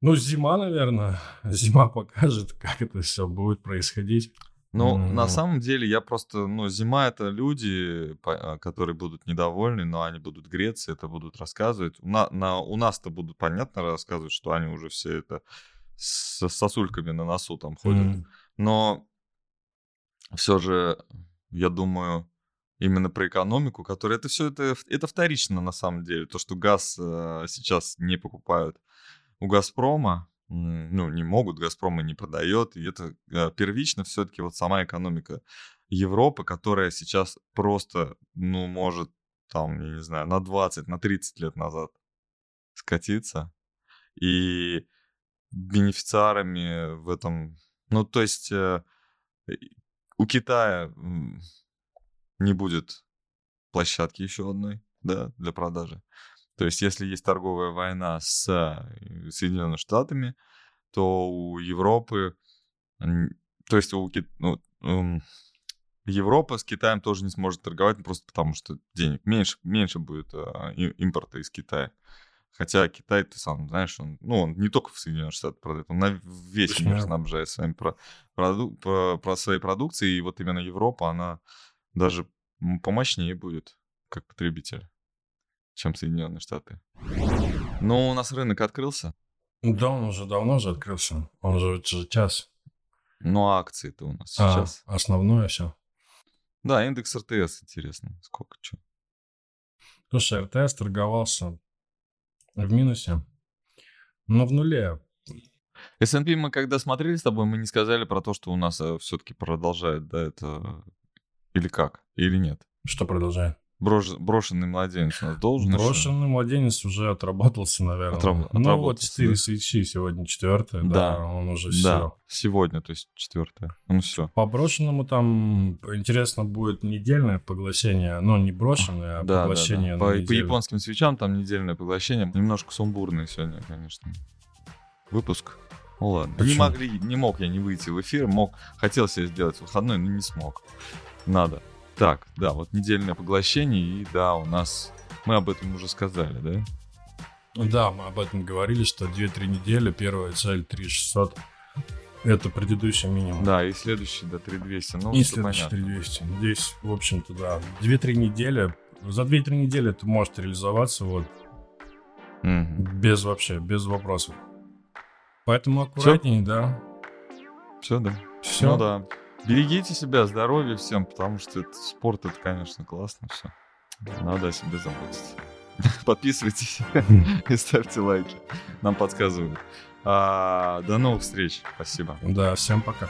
Ну, 0.00 0.16
зима, 0.16 0.58
наверное. 0.58 1.18
Зима 1.44 1.88
покажет, 1.88 2.52
как 2.52 2.82
это 2.82 3.00
все 3.00 3.26
будет 3.26 3.62
происходить. 3.62 4.32
Ну, 4.72 4.96
М. 4.96 5.14
на 5.14 5.28
самом 5.28 5.60
деле, 5.60 5.88
я 5.88 6.00
просто, 6.00 6.46
ну, 6.48 6.68
зима 6.68 7.06
это 7.06 7.28
люди, 7.28 8.16
а, 8.24 8.58
которые 8.58 8.96
будут 8.96 9.24
недовольны, 9.24 9.84
но 9.84 10.02
они 10.02 10.18
будут 10.18 10.48
греться, 10.48 10.90
это 10.92 11.06
будут 11.06 11.36
рассказывать. 11.36 11.94
У, 12.00 12.08
на, 12.08 12.28
на- 12.30 12.58
у 12.58 12.76
нас-то 12.76 13.08
будут, 13.10 13.38
понятно, 13.38 13.82
рассказывать, 13.82 14.32
что 14.32 14.50
они 14.52 14.66
уже 14.66 14.88
все 14.88 15.18
это 15.18 15.42
с 15.96 16.48
сосульками 16.48 17.12
на 17.12 17.24
носу 17.24 17.56
там 17.56 17.76
ходят. 17.76 18.00
М. 18.16 18.26
Но 18.56 19.08
все 20.34 20.58
же, 20.58 20.98
я 21.50 21.68
думаю, 21.68 22.30
именно 22.78 23.10
про 23.10 23.28
экономику, 23.28 23.84
которая 23.84 24.18
это 24.18 24.28
все 24.28 24.48
это, 24.48 24.74
это 24.88 25.06
вторично 25.06 25.60
на 25.60 25.72
самом 25.72 26.04
деле. 26.04 26.26
То, 26.26 26.38
что 26.38 26.56
газ 26.56 26.98
э, 26.98 27.44
сейчас 27.48 27.96
не 27.98 28.16
покупают 28.16 28.80
у 29.40 29.46
Газпрома, 29.46 30.28
ну, 30.48 31.08
не 31.08 31.24
могут, 31.24 31.58
Газпром 31.58 32.00
и 32.00 32.04
не 32.04 32.14
продает, 32.14 32.76
и 32.76 32.86
это 32.86 33.16
э, 33.32 33.50
первично 33.52 34.04
все-таки 34.04 34.42
вот 34.42 34.54
сама 34.54 34.84
экономика 34.84 35.40
Европы, 35.88 36.44
которая 36.44 36.90
сейчас 36.90 37.38
просто, 37.54 38.16
ну, 38.34 38.66
может 38.66 39.10
там, 39.50 39.80
я 39.80 39.94
не 39.94 40.02
знаю, 40.02 40.26
на 40.26 40.40
20, 40.40 40.88
на 40.88 40.98
30 40.98 41.40
лет 41.40 41.56
назад 41.56 41.90
скатиться. 42.74 43.52
И 44.20 44.86
бенефициарами 45.50 46.94
в 46.94 47.08
этом... 47.08 47.56
Ну, 47.90 48.04
то 48.04 48.22
есть 48.22 48.50
э, 48.52 48.82
у 50.16 50.26
Китая 50.26 50.92
не 52.38 52.52
будет 52.52 53.04
площадки 53.70 54.22
еще 54.22 54.50
одной, 54.50 54.82
да, 55.02 55.32
для 55.38 55.52
продажи. 55.52 56.02
То 56.56 56.64
есть 56.64 56.82
если 56.82 57.06
есть 57.06 57.24
торговая 57.24 57.70
война 57.70 58.20
с 58.20 58.48
э, 58.48 59.30
Соединенными 59.30 59.76
Штатами, 59.76 60.34
то 60.92 61.28
у 61.28 61.58
Европы... 61.58 62.36
То 62.98 63.76
есть 63.76 63.92
у 63.92 64.08
Ки- 64.08 64.28
ну, 64.38 64.62
Европа 66.06 66.58
с 66.58 66.64
Китаем 66.64 67.00
тоже 67.00 67.24
не 67.24 67.30
сможет 67.30 67.62
торговать, 67.62 68.02
просто 68.04 68.26
потому 68.26 68.54
что 68.54 68.78
денег 68.94 69.24
меньше, 69.24 69.58
меньше 69.64 69.98
будет 69.98 70.32
а, 70.34 70.72
импорта 70.72 71.38
из 71.38 71.50
Китая. 71.50 71.90
Хотя 72.56 72.88
Китай, 72.88 73.24
ты 73.24 73.38
сам 73.38 73.68
знаешь, 73.68 73.98
он, 73.98 74.16
ну, 74.20 74.42
он 74.42 74.52
не 74.54 74.68
только 74.68 74.90
в 74.92 74.98
Соединенных 74.98 75.34
Штатах 75.34 75.58
продает, 75.60 75.86
он 75.90 75.98
на 75.98 76.20
весь 76.22 76.78
мир 76.80 77.00
снабжает 77.02 77.48
своими 77.48 77.72
про, 77.72 77.96
проду- 78.36 78.76
про, 78.76 79.18
про 79.18 79.36
своей 79.36 79.58
продукцией, 79.60 80.18
и 80.18 80.20
вот 80.20 80.40
именно 80.40 80.60
Европа, 80.60 81.10
она 81.10 81.40
даже 81.94 82.26
помощнее 82.82 83.34
будет, 83.34 83.76
как 84.08 84.24
потребитель, 84.26 84.88
чем 85.74 85.96
Соединенные 85.96 86.38
Штаты. 86.40 86.80
Но 87.80 88.10
у 88.10 88.14
нас 88.14 88.30
рынок 88.32 88.60
открылся, 88.60 89.14
Да, 89.62 89.88
он 89.88 90.04
уже 90.04 90.24
давно 90.26 90.58
же 90.60 90.70
открылся. 90.70 91.28
Он 91.40 91.58
же, 91.58 91.78
это 91.78 91.88
же 91.88 92.06
час. 92.06 92.50
но 93.18 93.50
акции-то 93.58 94.06
у 94.06 94.12
нас 94.12 94.38
А, 94.38 94.52
сейчас. 94.52 94.82
основное 94.86 95.48
все. 95.48 95.74
Да, 96.62 96.86
индекс 96.86 97.16
РТС 97.16 97.62
интересно, 97.64 98.16
сколько, 98.22 98.56
что. 98.60 98.78
Слушай, 100.10 100.44
РТС 100.44 100.74
торговался 100.74 101.58
в 102.54 102.72
минусе. 102.72 103.20
Но 104.26 104.46
в 104.46 104.52
нуле. 104.52 105.00
S&P 106.00 106.36
мы 106.36 106.50
когда 106.50 106.78
смотрели 106.78 107.16
с 107.16 107.22
тобой, 107.22 107.46
мы 107.46 107.58
не 107.58 107.66
сказали 107.66 108.04
про 108.04 108.20
то, 108.20 108.34
что 108.34 108.52
у 108.52 108.56
нас 108.56 108.80
все-таки 109.00 109.34
продолжает, 109.34 110.06
да, 110.08 110.22
это... 110.22 110.84
Или 111.52 111.68
как? 111.68 112.02
Или 112.16 112.38
нет? 112.38 112.66
Что 112.86 113.06
продолжает? 113.06 113.58
Брош- 113.84 114.16
Брошенный 114.18 114.66
младенец 114.66 115.22
у 115.22 115.26
нас 115.26 115.36
должен 115.38 115.68
еще? 115.74 115.84
Брошенный 115.84 116.26
младенец 116.26 116.84
уже 116.84 117.10
отработался, 117.10 117.84
наверное. 117.84 118.18
Отраб- 118.18 118.36
ну, 118.36 118.48
вот 118.52 118.60
отработался, 118.60 119.06
4 119.08 119.28
да? 119.28 119.34
свечи, 119.36 119.84
сегодня 119.84 120.26
четвертая, 120.26 120.82
да. 120.82 121.16
Да. 121.18 121.24
он 121.24 121.48
уже 121.48 121.68
Да, 121.82 121.98
все. 121.98 122.14
сегодня, 122.26 122.80
то 122.80 122.90
есть 122.92 123.08
четвертое. 123.14 123.76
Ну 123.88 124.00
все. 124.00 124.28
По 124.34 124.46
брошенному 124.46 125.04
там 125.04 125.74
интересно 125.94 126.44
будет 126.44 126.82
недельное 126.82 127.38
поглощение, 127.38 128.20
но 128.20 128.38
не 128.38 128.52
брошенное, 128.52 129.20
а 129.20 129.22
Да, 129.22 129.34
да, 129.34 129.42
поглощение 129.42 129.96
да. 129.96 130.04
на 130.06 130.12
По, 130.20 130.26
по 130.26 130.32
японским 130.32 130.78
свечам 130.78 131.16
там 131.16 131.38
недельное 131.38 131.74
поглощение. 131.74 132.30
Немножко 132.34 132.72
сумбурный 132.72 133.28
сегодня, 133.28 133.60
конечно. 133.68 134.10
Выпуск. 135.10 135.58
Ну 136.00 136.08
ладно. 136.10 136.32
Не 136.32 136.38
Почему? 136.38 136.58
могли, 136.58 136.98
не 136.98 137.16
мог 137.16 137.40
я 137.40 137.48
не 137.48 137.58
выйти 137.60 137.90
в 137.90 138.00
эфир, 138.00 138.26
мог, 138.26 138.54
хотел 138.78 139.06
себе 139.08 139.26
сделать 139.26 139.60
выходной, 139.60 139.98
но 139.98 140.10
не 140.10 140.20
смог. 140.22 140.62
Надо. 141.26 141.62
Так, 141.96 142.26
да, 142.36 142.52
вот 142.52 142.72
недельное 142.72 143.14
поглощение, 143.14 144.02
и 144.02 144.06
да, 144.12 144.34
у 144.34 144.44
нас, 144.44 144.92
мы 145.26 145.36
об 145.36 145.48
этом 145.48 145.74
уже 145.74 145.88
сказали, 145.88 146.38
да? 146.38 146.64
Да, 147.54 147.90
мы 147.92 148.06
об 148.06 148.18
этом 148.18 148.42
говорили, 148.44 148.82
что 148.84 149.04
2-3 149.06 149.46
недели, 149.46 149.92
первая 149.92 150.32
цель 150.32 150.64
3600. 150.64 151.36
Это 152.24 152.48
предыдущий 152.48 153.08
минимум. 153.08 153.44
Да, 153.44 153.64
и 153.64 153.72
следующий, 153.72 154.26
да, 154.26 154.38
3200. 154.38 154.96
Ну, 154.96 155.12
И 155.12 155.22
следующий 155.22 155.68
понятно. 155.68 155.78
3200. 155.78 156.24
Здесь, 156.38 156.74
в 156.82 156.90
общем-то, 156.92 157.34
да. 157.34 157.60
2-3 157.80 158.14
недели. 158.14 158.74
За 159.02 159.22
2-3 159.22 159.50
недели 159.50 159.90
это 159.90 160.06
может 160.06 160.38
реализоваться 160.38 161.04
вот 161.04 161.26
Мгм. 162.42 162.82
без 162.98 163.24
вообще, 163.24 163.58
без 163.58 163.84
вопросов. 163.86 164.34
Поэтому 165.44 165.82
аккуратнее, 165.82 166.40
да. 166.42 166.80
Все, 167.82 167.98
да. 168.00 168.14
Все. 168.42 168.66
Ну 168.70 168.78
да. 168.78 169.06
Берегите 169.46 169.94
себя, 169.94 170.26
здоровья 170.26 170.76
всем, 170.76 171.04
потому 171.04 171.38
что 171.38 171.60
это, 171.60 171.74
спорт 171.74 172.24
это, 172.24 172.34
конечно, 172.42 172.84
классно 172.84 173.28
все. 173.30 173.52
Надо 174.22 174.48
о 174.48 174.52
себе 174.52 174.78
заботиться. 174.78 175.36
Подписывайтесь 176.04 176.78
и 177.48 177.56
ставьте 177.56 178.00
лайки. 178.00 178.36
Нам 178.82 178.94
подсказывают. 178.94 179.58
А, 180.04 180.82
до 180.82 180.98
новых 180.98 181.22
встреч. 181.22 181.62
Спасибо. 181.74 182.18
Да, 182.22 182.54
всем 182.54 182.80
пока. 182.82 183.08